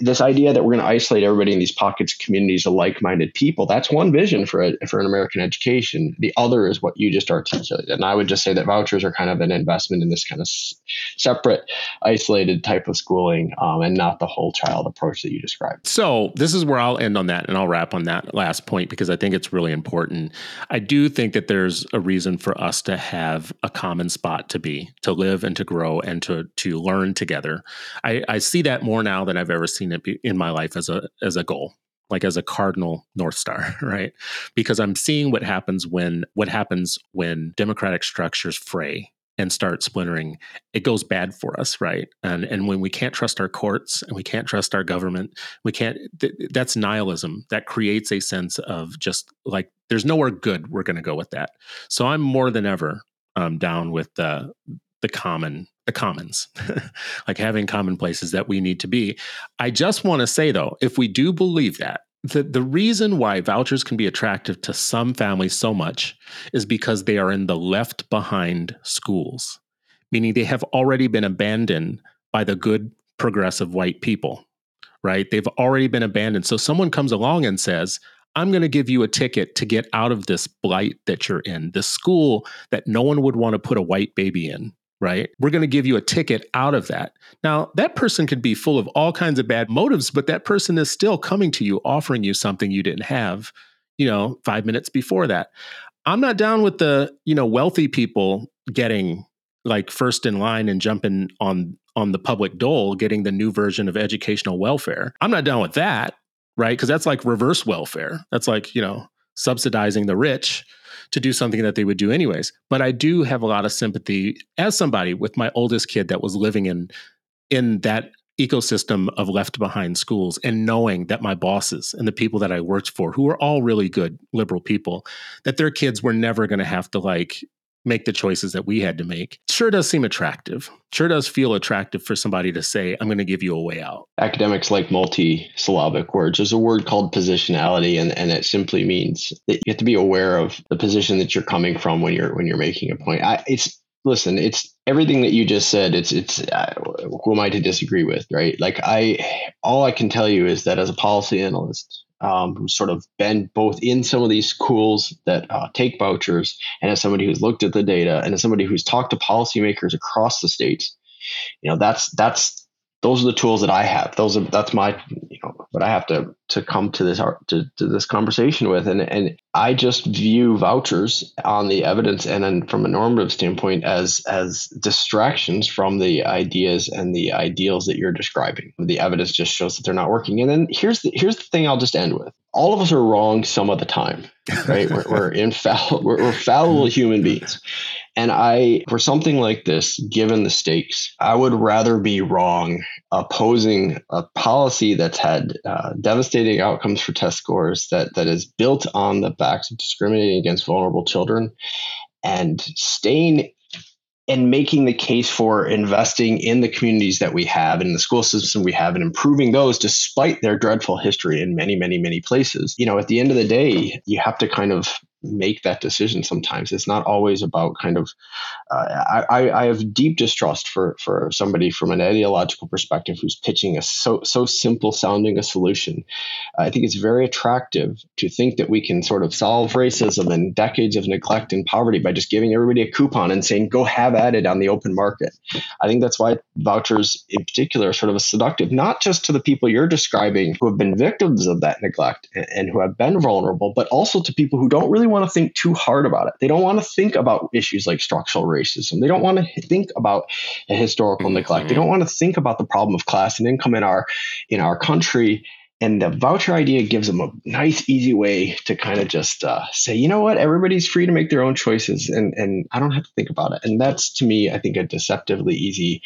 this 0.00 0.20
idea 0.20 0.52
that 0.52 0.64
we're 0.64 0.72
going 0.72 0.84
to 0.84 0.90
isolate 0.90 1.22
everybody 1.22 1.52
in 1.52 1.58
these 1.58 1.72
pockets 1.72 2.14
communities 2.14 2.66
of 2.66 2.72
like-minded 2.72 3.32
people 3.34 3.66
that's 3.66 3.90
one 3.90 4.12
vision 4.12 4.46
for 4.46 4.62
a, 4.62 4.86
for 4.86 5.00
an 5.00 5.06
american 5.06 5.40
education. 5.40 6.14
The 6.18 6.32
other 6.36 6.66
is 6.66 6.82
what 6.82 6.94
you 6.96 7.10
just 7.10 7.30
articulated. 7.30 7.90
And 7.90 8.04
i 8.04 8.14
would 8.14 8.28
just 8.28 8.42
say 8.42 8.54
that 8.54 8.66
vouchers 8.66 9.04
are 9.04 9.12
kind 9.12 9.30
of 9.30 9.40
an 9.40 9.50
investment 9.50 10.02
in 10.02 10.08
this 10.08 10.24
kind 10.24 10.40
of 10.40 10.46
s- 10.46 10.74
separate 11.16 11.62
isolated 12.02 12.64
type 12.64 12.88
of 12.88 12.96
schooling 12.96 13.52
um, 13.58 13.82
and 13.82 13.96
not 13.96 14.18
the 14.18 14.26
whole 14.26 14.52
child 14.52 14.86
approach 14.86 15.22
that 15.22 15.32
you 15.32 15.40
described. 15.40 15.86
So 15.86 16.32
this 16.36 16.54
is 16.54 16.64
where 16.64 16.78
i'll 16.78 16.98
end 16.98 17.16
on 17.18 17.26
that 17.26 17.46
and 17.48 17.56
i'll 17.56 17.68
wrap 17.68 17.94
on 17.94 18.04
that 18.04 18.34
last 18.34 18.66
point 18.66 18.90
because 18.90 19.10
i 19.10 19.16
think 19.16 19.34
it's 19.34 19.52
really 19.52 19.72
important. 19.72 20.32
I 20.70 20.78
do 20.78 21.08
think 21.08 21.33
that 21.34 21.46
there's 21.46 21.86
a 21.92 22.00
reason 22.00 22.38
for 22.38 22.58
us 22.60 22.82
to 22.82 22.96
have 22.96 23.52
a 23.62 23.70
common 23.70 24.08
spot 24.08 24.48
to 24.50 24.58
be, 24.58 24.90
to 25.02 25.12
live 25.12 25.44
and 25.44 25.56
to 25.56 25.64
grow 25.64 26.00
and 26.00 26.22
to 26.22 26.44
to 26.56 26.78
learn 26.78 27.14
together. 27.14 27.62
I, 28.02 28.24
I 28.28 28.38
see 28.38 28.62
that 28.62 28.82
more 28.82 29.02
now 29.02 29.24
than 29.24 29.36
I've 29.36 29.50
ever 29.50 29.66
seen 29.66 29.92
it 29.92 30.02
in 30.24 30.36
my 30.38 30.50
life 30.50 30.76
as 30.76 30.88
a 30.88 31.08
as 31.22 31.36
a 31.36 31.44
goal 31.44 31.74
like 32.10 32.24
as 32.24 32.36
a 32.36 32.42
cardinal 32.42 33.06
north 33.16 33.34
star 33.34 33.74
right 33.82 34.12
because 34.54 34.78
i'm 34.78 34.94
seeing 34.94 35.30
what 35.30 35.42
happens 35.42 35.86
when 35.86 36.24
what 36.34 36.48
happens 36.48 36.98
when 37.12 37.54
democratic 37.56 38.04
structures 38.04 38.56
fray 38.56 39.10
and 39.38 39.52
start 39.52 39.82
splintering, 39.82 40.38
it 40.72 40.84
goes 40.84 41.02
bad 41.02 41.34
for 41.34 41.58
us, 41.58 41.80
right? 41.80 42.08
And 42.22 42.44
and 42.44 42.68
when 42.68 42.80
we 42.80 42.90
can't 42.90 43.14
trust 43.14 43.40
our 43.40 43.48
courts 43.48 44.02
and 44.02 44.14
we 44.14 44.22
can't 44.22 44.46
trust 44.46 44.74
our 44.74 44.84
government, 44.84 45.38
we 45.64 45.72
can't. 45.72 45.98
Th- 46.20 46.34
that's 46.50 46.76
nihilism. 46.76 47.44
That 47.50 47.66
creates 47.66 48.12
a 48.12 48.20
sense 48.20 48.58
of 48.60 48.98
just 48.98 49.28
like 49.44 49.70
there's 49.88 50.04
nowhere 50.04 50.30
good 50.30 50.68
we're 50.68 50.82
going 50.82 50.96
to 50.96 51.02
go 51.02 51.14
with 51.14 51.30
that. 51.30 51.50
So 51.88 52.06
I'm 52.06 52.20
more 52.20 52.50
than 52.50 52.66
ever 52.66 53.00
um, 53.36 53.58
down 53.58 53.90
with 53.90 54.14
the 54.14 54.52
the 55.02 55.08
common 55.08 55.66
the 55.86 55.92
commons, 55.92 56.48
like 57.28 57.36
having 57.36 57.66
common 57.66 57.96
places 57.96 58.30
that 58.30 58.48
we 58.48 58.60
need 58.60 58.80
to 58.80 58.86
be. 58.86 59.18
I 59.58 59.70
just 59.70 60.04
want 60.04 60.20
to 60.20 60.26
say 60.26 60.50
though, 60.50 60.76
if 60.80 60.96
we 60.96 61.08
do 61.08 61.32
believe 61.32 61.78
that, 61.78 62.00
the, 62.24 62.42
the 62.42 62.62
reason 62.62 63.18
why 63.18 63.42
vouchers 63.42 63.84
can 63.84 63.98
be 63.98 64.06
attractive 64.06 64.60
to 64.62 64.72
some 64.72 65.12
families 65.12 65.52
so 65.52 65.74
much 65.74 66.16
is 66.54 66.64
because 66.64 67.04
they 67.04 67.18
are 67.18 67.30
in 67.30 67.46
the 67.46 67.56
left 67.56 68.08
behind 68.08 68.74
schools, 68.82 69.60
meaning 70.10 70.32
they 70.32 70.44
have 70.44 70.64
already 70.64 71.06
been 71.06 71.24
abandoned 71.24 72.00
by 72.32 72.42
the 72.42 72.56
good 72.56 72.90
progressive 73.18 73.74
white 73.74 74.00
people, 74.00 74.42
right? 75.02 75.30
They've 75.30 75.46
already 75.58 75.86
been 75.86 76.02
abandoned. 76.02 76.46
So 76.46 76.56
someone 76.56 76.90
comes 76.90 77.12
along 77.12 77.44
and 77.44 77.60
says, 77.60 78.00
I'm 78.36 78.50
going 78.50 78.62
to 78.62 78.68
give 78.68 78.88
you 78.88 79.02
a 79.02 79.08
ticket 79.08 79.54
to 79.56 79.66
get 79.66 79.86
out 79.92 80.10
of 80.10 80.24
this 80.26 80.46
blight 80.46 80.96
that 81.04 81.28
you're 81.28 81.40
in, 81.40 81.72
this 81.72 81.86
school 81.86 82.46
that 82.70 82.86
no 82.86 83.02
one 83.02 83.20
would 83.20 83.36
want 83.36 83.52
to 83.52 83.58
put 83.58 83.78
a 83.78 83.82
white 83.82 84.14
baby 84.14 84.48
in, 84.48 84.72
right? 85.04 85.28
We're 85.38 85.50
going 85.50 85.60
to 85.60 85.68
give 85.68 85.84
you 85.84 85.96
a 85.96 86.00
ticket 86.00 86.48
out 86.54 86.74
of 86.74 86.88
that. 86.88 87.12
Now, 87.44 87.70
that 87.74 87.94
person 87.94 88.26
could 88.26 88.40
be 88.40 88.54
full 88.54 88.78
of 88.78 88.88
all 88.88 89.12
kinds 89.12 89.38
of 89.38 89.46
bad 89.46 89.68
motives, 89.68 90.10
but 90.10 90.26
that 90.28 90.46
person 90.46 90.78
is 90.78 90.90
still 90.90 91.18
coming 91.18 91.50
to 91.52 91.64
you, 91.64 91.82
offering 91.84 92.24
you 92.24 92.32
something 92.32 92.70
you 92.70 92.82
didn't 92.82 93.04
have, 93.04 93.52
you 93.98 94.06
know, 94.06 94.40
five 94.46 94.64
minutes 94.64 94.88
before 94.88 95.26
that. 95.26 95.50
I'm 96.06 96.20
not 96.20 96.38
down 96.38 96.62
with 96.62 96.78
the, 96.78 97.14
you 97.26 97.34
know, 97.34 97.44
wealthy 97.44 97.86
people 97.86 98.50
getting 98.72 99.26
like 99.66 99.90
first 99.90 100.24
in 100.24 100.38
line 100.38 100.70
and 100.70 100.80
jumping 100.80 101.28
on 101.38 101.76
on 101.96 102.12
the 102.12 102.18
public 102.18 102.58
dole 102.58 102.94
getting 102.94 103.22
the 103.22 103.30
new 103.30 103.52
version 103.52 103.88
of 103.88 103.96
educational 103.96 104.58
welfare. 104.58 105.12
I'm 105.20 105.30
not 105.30 105.44
down 105.44 105.60
with 105.60 105.74
that, 105.74 106.14
right? 106.56 106.70
Because 106.70 106.88
that's 106.88 107.06
like 107.06 107.24
reverse 107.24 107.64
welfare. 107.64 108.24
That's 108.32 108.48
like, 108.48 108.74
you 108.74 108.82
know, 108.82 109.06
subsidizing 109.34 110.06
the 110.06 110.16
rich 110.16 110.64
to 111.10 111.20
do 111.20 111.32
something 111.32 111.62
that 111.62 111.74
they 111.74 111.84
would 111.84 111.98
do 111.98 112.10
anyways. 112.10 112.52
But 112.70 112.82
I 112.82 112.92
do 112.92 113.22
have 113.22 113.42
a 113.42 113.46
lot 113.46 113.64
of 113.64 113.72
sympathy 113.72 114.36
as 114.58 114.76
somebody 114.76 115.14
with 115.14 115.36
my 115.36 115.50
oldest 115.54 115.88
kid 115.88 116.08
that 116.08 116.22
was 116.22 116.34
living 116.36 116.66
in 116.66 116.90
in 117.50 117.80
that 117.80 118.10
ecosystem 118.40 119.08
of 119.16 119.28
left 119.28 119.58
behind 119.58 119.96
schools 119.96 120.38
and 120.42 120.66
knowing 120.66 121.06
that 121.06 121.22
my 121.22 121.34
bosses 121.34 121.94
and 121.96 122.08
the 122.08 122.12
people 122.12 122.40
that 122.40 122.50
I 122.50 122.60
worked 122.60 122.90
for 122.90 123.12
who 123.12 123.22
were 123.22 123.40
all 123.40 123.62
really 123.62 123.88
good 123.88 124.18
liberal 124.32 124.60
people 124.60 125.06
that 125.44 125.56
their 125.56 125.70
kids 125.70 126.02
were 126.02 126.12
never 126.12 126.48
going 126.48 126.58
to 126.58 126.64
have 126.64 126.90
to 126.92 126.98
like 126.98 127.44
make 127.84 128.04
the 128.04 128.12
choices 128.12 128.52
that 128.52 128.66
we 128.66 128.80
had 128.80 128.98
to 128.98 129.04
make 129.04 129.38
sure 129.54 129.70
does 129.70 129.88
seem 129.88 130.04
attractive. 130.04 130.70
Sure 130.92 131.08
does 131.08 131.28
feel 131.28 131.54
attractive 131.54 132.02
for 132.02 132.16
somebody 132.16 132.52
to 132.52 132.62
say, 132.62 132.96
I'm 133.00 133.08
going 133.08 133.18
to 133.18 133.24
give 133.24 133.42
you 133.42 133.56
a 133.56 133.62
way 133.62 133.80
out. 133.80 134.08
Academics 134.18 134.70
like 134.70 134.90
multi-syllabic 134.90 136.14
words. 136.14 136.38
There's 136.38 136.52
a 136.52 136.58
word 136.58 136.86
called 136.86 137.14
positionality, 137.14 138.00
and, 138.00 138.16
and 138.16 138.30
it 138.30 138.44
simply 138.44 138.84
means 138.84 139.32
that 139.46 139.54
you 139.54 139.70
have 139.70 139.76
to 139.78 139.84
be 139.84 139.94
aware 139.94 140.38
of 140.38 140.60
the 140.70 140.76
position 140.76 141.18
that 141.18 141.34
you're 141.34 141.44
coming 141.44 141.78
from 141.78 142.00
when 142.00 142.14
you're 142.14 142.34
when 142.34 142.46
you're 142.46 142.56
making 142.56 142.90
a 142.90 142.96
point. 142.96 143.22
I, 143.22 143.42
it's 143.46 143.80
listen, 144.04 144.38
it's 144.38 144.72
everything 144.86 145.22
that 145.22 145.32
you 145.32 145.44
just 145.44 145.70
said. 145.70 145.94
It's 145.94 146.12
it's 146.12 146.40
uh, 146.40 146.74
who 147.24 147.32
am 147.32 147.40
I 147.40 147.48
to 147.50 147.60
disagree 147.60 148.04
with, 148.04 148.26
right? 148.32 148.58
Like 148.60 148.80
I, 148.82 149.18
all 149.62 149.84
I 149.84 149.92
can 149.92 150.08
tell 150.08 150.28
you 150.28 150.46
is 150.46 150.64
that 150.64 150.78
as 150.78 150.90
a 150.90 150.94
policy 150.94 151.40
analyst, 151.40 152.03
um, 152.24 152.54
who's 152.56 152.76
sort 152.76 152.90
of 152.90 153.04
been 153.18 153.50
both 153.54 153.78
in 153.82 154.02
some 154.02 154.22
of 154.22 154.30
these 154.30 154.48
schools 154.48 155.16
that 155.26 155.50
uh, 155.50 155.68
take 155.74 155.98
vouchers 155.98 156.58
and 156.80 156.90
as 156.90 157.00
somebody 157.00 157.26
who's 157.26 157.42
looked 157.42 157.62
at 157.62 157.72
the 157.72 157.82
data 157.82 158.22
and 158.24 158.34
as 158.34 158.42
somebody 158.42 158.64
who's 158.64 158.82
talked 158.82 159.10
to 159.10 159.16
policymakers 159.16 159.94
across 159.94 160.40
the 160.40 160.48
states 160.48 160.96
you 161.62 161.70
know 161.70 161.76
that's 161.76 162.10
that's 162.16 162.63
those 163.04 163.22
are 163.22 163.26
the 163.26 163.34
tools 163.34 163.60
that 163.60 163.68
I 163.68 163.82
have. 163.82 164.16
Those 164.16 164.38
are 164.38 164.40
that's 164.40 164.72
my 164.72 164.98
you 165.10 165.38
know 165.42 165.66
what 165.72 165.82
I 165.82 165.88
have 165.90 166.06
to 166.06 166.34
to 166.48 166.62
come 166.62 166.90
to 166.92 167.04
this 167.04 167.20
to, 167.48 167.64
to 167.76 167.86
this 167.86 168.06
conversation 168.06 168.70
with, 168.70 168.88
and 168.88 169.02
and 169.02 169.38
I 169.52 169.74
just 169.74 170.06
view 170.06 170.56
vouchers 170.56 171.34
on 171.44 171.68
the 171.68 171.84
evidence 171.84 172.26
and 172.26 172.42
then 172.42 172.66
from 172.66 172.86
a 172.86 172.88
normative 172.88 173.30
standpoint 173.30 173.84
as 173.84 174.22
as 174.26 174.68
distractions 174.80 175.68
from 175.68 175.98
the 175.98 176.24
ideas 176.24 176.88
and 176.88 177.14
the 177.14 177.34
ideals 177.34 177.84
that 177.86 177.98
you're 177.98 178.10
describing. 178.10 178.72
The 178.78 179.00
evidence 179.00 179.32
just 179.32 179.52
shows 179.52 179.76
that 179.76 179.84
they're 179.84 179.92
not 179.92 180.08
working. 180.08 180.40
And 180.40 180.48
then 180.48 180.66
here's 180.70 181.02
the 181.02 181.12
here's 181.12 181.36
the 181.36 181.42
thing 181.42 181.68
I'll 181.68 181.76
just 181.76 181.96
end 181.96 182.14
with. 182.14 182.32
All 182.54 182.72
of 182.72 182.80
us 182.80 182.90
are 182.90 183.04
wrong 183.04 183.44
some 183.44 183.68
of 183.68 183.80
the 183.80 183.84
time, 183.84 184.24
right? 184.66 184.88
we're, 184.88 185.04
we're. 185.10 185.34
We're, 185.90 186.16
we're 186.18 186.32
fallible 186.32 186.86
human 186.86 187.22
beings. 187.22 187.60
And 188.16 188.30
I, 188.30 188.84
for 188.88 188.98
something 188.98 189.38
like 189.38 189.64
this, 189.64 189.98
given 190.10 190.44
the 190.44 190.50
stakes, 190.50 191.12
I 191.18 191.34
would 191.34 191.52
rather 191.52 191.98
be 191.98 192.20
wrong 192.20 192.84
opposing 193.10 193.98
a 194.10 194.22
policy 194.34 194.94
that's 194.94 195.18
had 195.18 195.54
uh, 195.64 195.94
devastating 196.00 196.60
outcomes 196.60 197.00
for 197.00 197.12
test 197.12 197.38
scores, 197.38 197.88
that, 197.90 198.14
that 198.14 198.28
is 198.28 198.46
built 198.46 198.86
on 198.94 199.20
the 199.20 199.30
backs 199.30 199.70
of 199.70 199.78
discriminating 199.78 200.38
against 200.38 200.64
vulnerable 200.64 201.04
children, 201.04 201.50
and 202.22 202.60
staying 202.60 203.50
and 204.26 204.50
making 204.50 204.86
the 204.86 204.94
case 204.94 205.28
for 205.28 205.66
investing 205.66 206.38
in 206.38 206.60
the 206.62 206.68
communities 206.68 207.18
that 207.18 207.34
we 207.34 207.44
have 207.44 207.80
and 207.80 207.94
the 207.94 207.98
school 207.98 208.22
system 208.22 208.62
we 208.62 208.72
have 208.72 208.94
and 208.94 209.04
improving 209.04 209.52
those 209.52 209.78
despite 209.78 210.40
their 210.40 210.58
dreadful 210.58 210.96
history 210.96 211.42
in 211.42 211.54
many, 211.54 211.76
many, 211.76 211.98
many 211.98 212.22
places. 212.22 212.74
You 212.78 212.86
know, 212.86 212.98
at 212.98 213.08
the 213.08 213.20
end 213.20 213.30
of 213.30 213.36
the 213.36 213.46
day, 213.46 214.00
you 214.06 214.18
have 214.20 214.38
to 214.38 214.48
kind 214.48 214.72
of 214.72 214.88
make 215.24 215.62
that 215.62 215.80
decision 215.80 216.22
sometimes. 216.22 216.70
It's 216.70 216.86
not 216.86 217.06
always 217.06 217.42
about 217.42 217.76
kind 217.80 217.96
of, 217.96 218.10
uh, 218.70 219.24
I, 219.30 219.50
I 219.50 219.64
have 219.66 219.94
deep 219.94 220.16
distrust 220.16 220.68
for, 220.68 220.96
for 221.00 221.30
somebody 221.32 221.70
from 221.70 221.90
an 221.90 222.00
ideological 222.00 222.68
perspective 222.68 223.16
who's 223.20 223.34
pitching 223.36 223.78
a 223.78 223.82
so, 223.82 224.20
so 224.22 224.46
simple 224.46 224.92
sounding 224.92 225.38
a 225.38 225.42
solution. 225.42 226.04
I 226.58 226.70
think 226.70 226.84
it's 226.84 226.94
very 226.94 227.24
attractive 227.24 227.98
to 228.18 228.28
think 228.28 228.58
that 228.58 228.70
we 228.70 228.86
can 228.86 229.02
sort 229.02 229.24
of 229.24 229.34
solve 229.34 229.72
racism 229.72 230.32
and 230.32 230.54
decades 230.54 230.96
of 230.96 231.08
neglect 231.08 231.52
and 231.52 231.64
poverty 231.64 231.98
by 231.98 232.12
just 232.12 232.30
giving 232.30 232.52
everybody 232.52 232.82
a 232.82 232.90
coupon 232.90 233.30
and 233.30 233.44
saying, 233.44 233.70
go 233.70 233.84
have 233.84 234.14
at 234.14 234.34
it 234.34 234.46
on 234.46 234.58
the 234.58 234.68
open 234.68 234.94
market. 234.94 235.36
I 235.80 235.88
think 235.88 236.02
that's 236.02 236.18
why 236.18 236.38
vouchers 236.56 237.24
in 237.28 237.44
particular 237.44 237.88
are 237.88 237.92
sort 237.92 238.10
of 238.10 238.16
a 238.16 238.20
seductive, 238.20 238.70
not 238.70 239.00
just 239.00 239.24
to 239.24 239.32
the 239.32 239.40
people 239.40 239.68
you're 239.68 239.86
describing 239.86 240.56
who 240.60 240.68
have 240.68 240.78
been 240.78 240.96
victims 240.96 241.46
of 241.46 241.60
that 241.62 241.80
neglect 241.82 242.28
and, 242.34 242.46
and 242.54 242.70
who 242.70 242.80
have 242.80 242.96
been 242.96 243.20
vulnerable, 243.20 243.72
but 243.74 243.88
also 243.88 244.22
to 244.22 244.34
people 244.34 244.58
who 244.58 244.68
don't 244.68 244.90
really 244.90 245.06
want 245.14 245.24
to 245.24 245.30
think 245.30 245.54
too 245.54 245.72
hard 245.72 246.04
about 246.04 246.28
it. 246.28 246.34
They 246.40 246.48
don't 246.48 246.62
want 246.62 246.78
to 246.78 246.84
think 246.84 247.14
about 247.14 247.48
issues 247.54 247.86
like 247.86 248.00
structural 248.00 248.44
racism. 248.44 249.00
They 249.00 249.06
don't 249.06 249.22
want 249.22 249.38
to 249.38 249.62
think 249.62 249.90
about 249.96 250.24
a 250.68 250.74
historical 250.74 251.28
mm-hmm. 251.28 251.36
neglect. 251.36 251.68
They 251.68 251.74
don't 251.74 251.88
want 251.88 252.02
to 252.02 252.08
think 252.08 252.36
about 252.36 252.58
the 252.58 252.66
problem 252.66 252.94
of 252.94 253.06
class 253.06 253.38
and 253.38 253.48
income 253.48 253.74
in 253.74 253.82
our 253.82 254.06
in 254.48 254.60
our 254.60 254.78
country. 254.78 255.46
And 255.80 256.00
the 256.00 256.10
voucher 256.10 256.54
idea 256.54 256.82
gives 256.84 257.08
them 257.08 257.20
a 257.20 257.30
nice, 257.44 257.88
easy 257.88 258.14
way 258.14 258.56
to 258.66 258.76
kind 258.76 259.00
of 259.00 259.08
just 259.08 259.44
uh, 259.44 259.64
say, 259.72 259.94
you 259.94 260.08
know 260.08 260.20
what, 260.20 260.38
everybody's 260.38 260.86
free 260.86 261.06
to 261.06 261.12
make 261.12 261.30
their 261.30 261.42
own 261.42 261.54
choices, 261.54 262.08
and 262.08 262.34
and 262.36 262.66
I 262.72 262.80
don't 262.80 262.92
have 262.92 263.04
to 263.04 263.12
think 263.16 263.30
about 263.30 263.52
it. 263.52 263.60
And 263.64 263.80
that's 263.80 264.12
to 264.14 264.24
me, 264.24 264.50
I 264.50 264.58
think, 264.58 264.76
a 264.76 264.84
deceptively 264.84 265.54
easy 265.54 266.02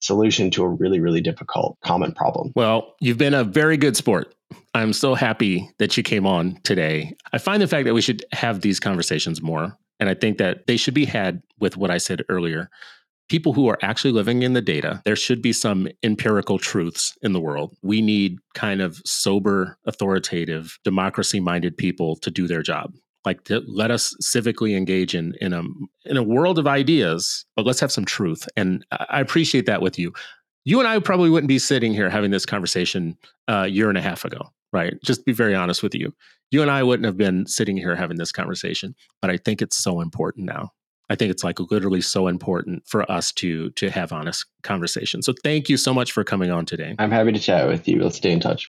solution 0.00 0.50
to 0.52 0.64
a 0.64 0.68
really, 0.68 1.00
really 1.00 1.20
difficult 1.20 1.78
common 1.82 2.12
problem. 2.12 2.52
Well, 2.54 2.94
you've 3.00 3.18
been 3.18 3.34
a 3.34 3.44
very 3.44 3.76
good 3.76 3.96
sport. 3.96 4.34
I'm 4.74 4.92
so 4.92 5.14
happy 5.14 5.70
that 5.78 5.96
you 5.96 6.02
came 6.02 6.26
on 6.26 6.58
today. 6.62 7.14
I 7.32 7.38
find 7.38 7.60
the 7.60 7.66
fact 7.66 7.84
that 7.86 7.94
we 7.94 8.00
should 8.00 8.24
have 8.32 8.60
these 8.60 8.80
conversations 8.80 9.42
more. 9.42 9.76
And 10.00 10.08
I 10.08 10.14
think 10.14 10.38
that 10.38 10.66
they 10.66 10.76
should 10.76 10.94
be 10.94 11.04
had 11.04 11.42
with 11.58 11.76
what 11.76 11.90
I 11.90 11.98
said 11.98 12.22
earlier 12.28 12.70
people 13.28 13.52
who 13.52 13.68
are 13.68 13.78
actually 13.82 14.12
living 14.12 14.42
in 14.42 14.54
the 14.54 14.62
data. 14.62 15.02
There 15.04 15.16
should 15.16 15.42
be 15.42 15.52
some 15.52 15.88
empirical 16.02 16.58
truths 16.58 17.16
in 17.22 17.32
the 17.32 17.40
world. 17.40 17.76
We 17.82 18.00
need 18.00 18.38
kind 18.54 18.80
of 18.80 19.00
sober, 19.04 19.76
authoritative, 19.84 20.78
democracy 20.82 21.38
minded 21.38 21.76
people 21.76 22.16
to 22.16 22.30
do 22.30 22.46
their 22.46 22.62
job 22.62 22.94
like 23.28 23.44
to 23.44 23.62
let 23.66 23.90
us 23.90 24.14
civically 24.22 24.76
engage 24.76 25.14
in 25.14 25.34
in 25.40 25.52
a 25.52 25.62
in 26.06 26.16
a 26.16 26.22
world 26.22 26.58
of 26.58 26.66
ideas 26.66 27.44
but 27.56 27.66
let's 27.66 27.80
have 27.80 27.92
some 27.92 28.04
truth. 28.04 28.48
And 28.56 28.84
i 28.90 29.20
appreciate 29.20 29.66
that 29.66 29.82
with 29.82 29.98
you. 29.98 30.12
You 30.64 30.78
and 30.80 30.88
i 30.88 30.98
probably 30.98 31.30
wouldn't 31.30 31.48
be 31.48 31.58
sitting 31.58 31.92
here 31.92 32.10
having 32.10 32.30
this 32.30 32.46
conversation 32.46 33.16
uh, 33.48 33.64
a 33.66 33.68
year 33.68 33.88
and 33.88 33.98
a 33.98 34.02
half 34.02 34.24
ago 34.24 34.40
right? 34.70 34.94
Just 35.02 35.24
be 35.24 35.32
very 35.32 35.54
honest 35.54 35.82
with 35.82 35.94
you. 35.94 36.12
You 36.50 36.62
and 36.62 36.70
i 36.70 36.82
wouldn't 36.82 37.06
have 37.06 37.16
been 37.16 37.46
sitting 37.46 37.76
here 37.76 37.94
having 37.94 38.18
this 38.18 38.32
conversation 38.32 38.94
but 39.20 39.30
i 39.30 39.36
think 39.36 39.62
it's 39.62 39.76
so 39.76 40.00
important 40.00 40.46
now. 40.46 40.72
I 41.10 41.14
think 41.16 41.30
it's 41.30 41.44
like 41.44 41.58
literally 41.74 42.02
so 42.02 42.28
important 42.28 42.86
for 42.86 43.10
us 43.10 43.32
to 43.40 43.70
to 43.80 43.90
have 43.90 44.12
honest 44.12 44.46
conversation 44.62 45.22
so 45.22 45.32
thank 45.48 45.68
you 45.70 45.76
so 45.76 45.92
much 45.98 46.12
for 46.12 46.24
coming 46.32 46.50
on 46.50 46.64
today. 46.72 46.94
I'm 46.98 47.14
happy 47.18 47.32
to 47.32 47.42
chat 47.48 47.68
with 47.68 47.88
you. 47.88 48.02
Let's 48.02 48.16
stay 48.16 48.32
in 48.32 48.40
touch 48.40 48.70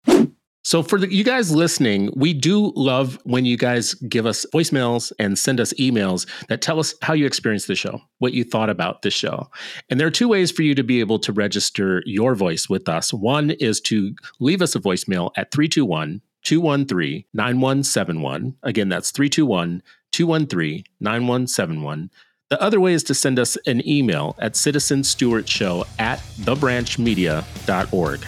so, 0.68 0.84
for 0.84 1.00
the, 1.00 1.10
you 1.10 1.24
guys 1.24 1.56
listening, 1.56 2.10
we 2.14 2.34
do 2.34 2.74
love 2.76 3.18
when 3.24 3.46
you 3.46 3.56
guys 3.56 3.94
give 3.94 4.26
us 4.26 4.46
voicemails 4.54 5.14
and 5.18 5.40
send 5.40 5.62
us 5.62 5.72
emails 5.80 6.28
that 6.50 6.62
tell 6.62 6.78
us 6.78 6.94
how 7.02 7.14
you 7.14 7.26
experienced 7.26 7.68
the 7.68 7.76
show, 7.76 8.02
what 8.18 8.34
you 8.34 8.44
thought 8.44 8.70
about 8.70 9.02
the 9.02 9.10
show. 9.10 9.50
And 9.90 9.98
there 9.98 10.06
are 10.10 10.12
two 10.12 10.28
ways 10.28 10.52
for 10.52 10.64
you 10.64 10.76
to 10.76 10.84
be 10.84 11.00
able 11.00 11.20
to 11.20 11.32
register 11.32 12.04
your 12.06 12.36
voice 12.36 12.68
with 12.68 12.90
us. 12.90 13.14
One 13.14 13.52
is 13.52 13.80
to 13.84 14.14
leave 14.42 14.62
us 14.62 14.76
a 14.76 14.82
voicemail 14.82 15.32
at 15.38 15.54
321 15.54 16.22
213 16.44 17.24
9171. 17.34 18.56
Again, 18.64 18.90
that's 18.90 19.12
321 19.12 19.82
213 20.12 20.84
9171. 21.00 22.12
The 22.50 22.62
other 22.62 22.82
way 22.82 22.92
is 22.92 23.06
to 23.06 23.14
send 23.14 23.40
us 23.40 23.56
an 23.68 23.88
email 23.88 24.36
at 24.40 24.56
citizenstewartshow 24.56 25.88
at 25.98 26.20
thebranchmedia.org. 26.42 28.20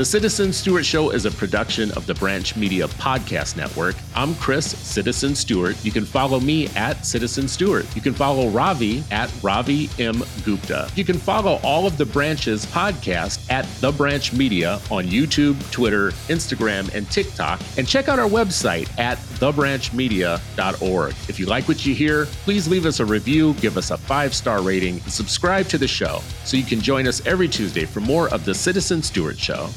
The 0.00 0.06
Citizen 0.06 0.50
Stewart 0.50 0.86
Show 0.86 1.10
is 1.10 1.26
a 1.26 1.30
production 1.30 1.92
of 1.92 2.06
the 2.06 2.14
Branch 2.14 2.56
Media 2.56 2.88
Podcast 2.88 3.58
Network. 3.58 3.96
I'm 4.14 4.34
Chris, 4.36 4.64
Citizen 4.78 5.34
Stewart. 5.34 5.76
You 5.84 5.92
can 5.92 6.06
follow 6.06 6.40
me 6.40 6.68
at 6.68 7.04
Citizen 7.04 7.46
Stewart. 7.46 7.84
You 7.94 8.00
can 8.00 8.14
follow 8.14 8.48
Ravi 8.48 9.04
at 9.10 9.30
Ravi 9.42 9.90
M. 9.98 10.24
Gupta. 10.42 10.90
You 10.94 11.04
can 11.04 11.18
follow 11.18 11.60
all 11.62 11.86
of 11.86 11.98
the 11.98 12.06
Branches 12.06 12.64
podcast 12.64 13.50
at 13.50 13.66
The 13.82 13.92
Branch 13.92 14.32
Media 14.32 14.80
on 14.90 15.04
YouTube, 15.04 15.70
Twitter, 15.70 16.12
Instagram, 16.28 16.90
and 16.94 17.06
TikTok. 17.10 17.60
And 17.76 17.86
check 17.86 18.08
out 18.08 18.18
our 18.18 18.26
website 18.26 18.88
at 18.98 19.18
thebranchmedia.org. 19.18 21.14
If 21.28 21.38
you 21.38 21.44
like 21.44 21.68
what 21.68 21.84
you 21.84 21.94
hear, 21.94 22.24
please 22.44 22.66
leave 22.66 22.86
us 22.86 23.00
a 23.00 23.04
review, 23.04 23.52
give 23.60 23.76
us 23.76 23.90
a 23.90 23.98
five 23.98 24.34
star 24.34 24.62
rating, 24.62 24.94
and 24.94 25.12
subscribe 25.12 25.66
to 25.66 25.76
the 25.76 25.86
show 25.86 26.22
so 26.46 26.56
you 26.56 26.64
can 26.64 26.80
join 26.80 27.06
us 27.06 27.20
every 27.26 27.48
Tuesday 27.48 27.84
for 27.84 28.00
more 28.00 28.32
of 28.32 28.46
The 28.46 28.54
Citizen 28.54 29.02
Stewart 29.02 29.38
Show. 29.38 29.68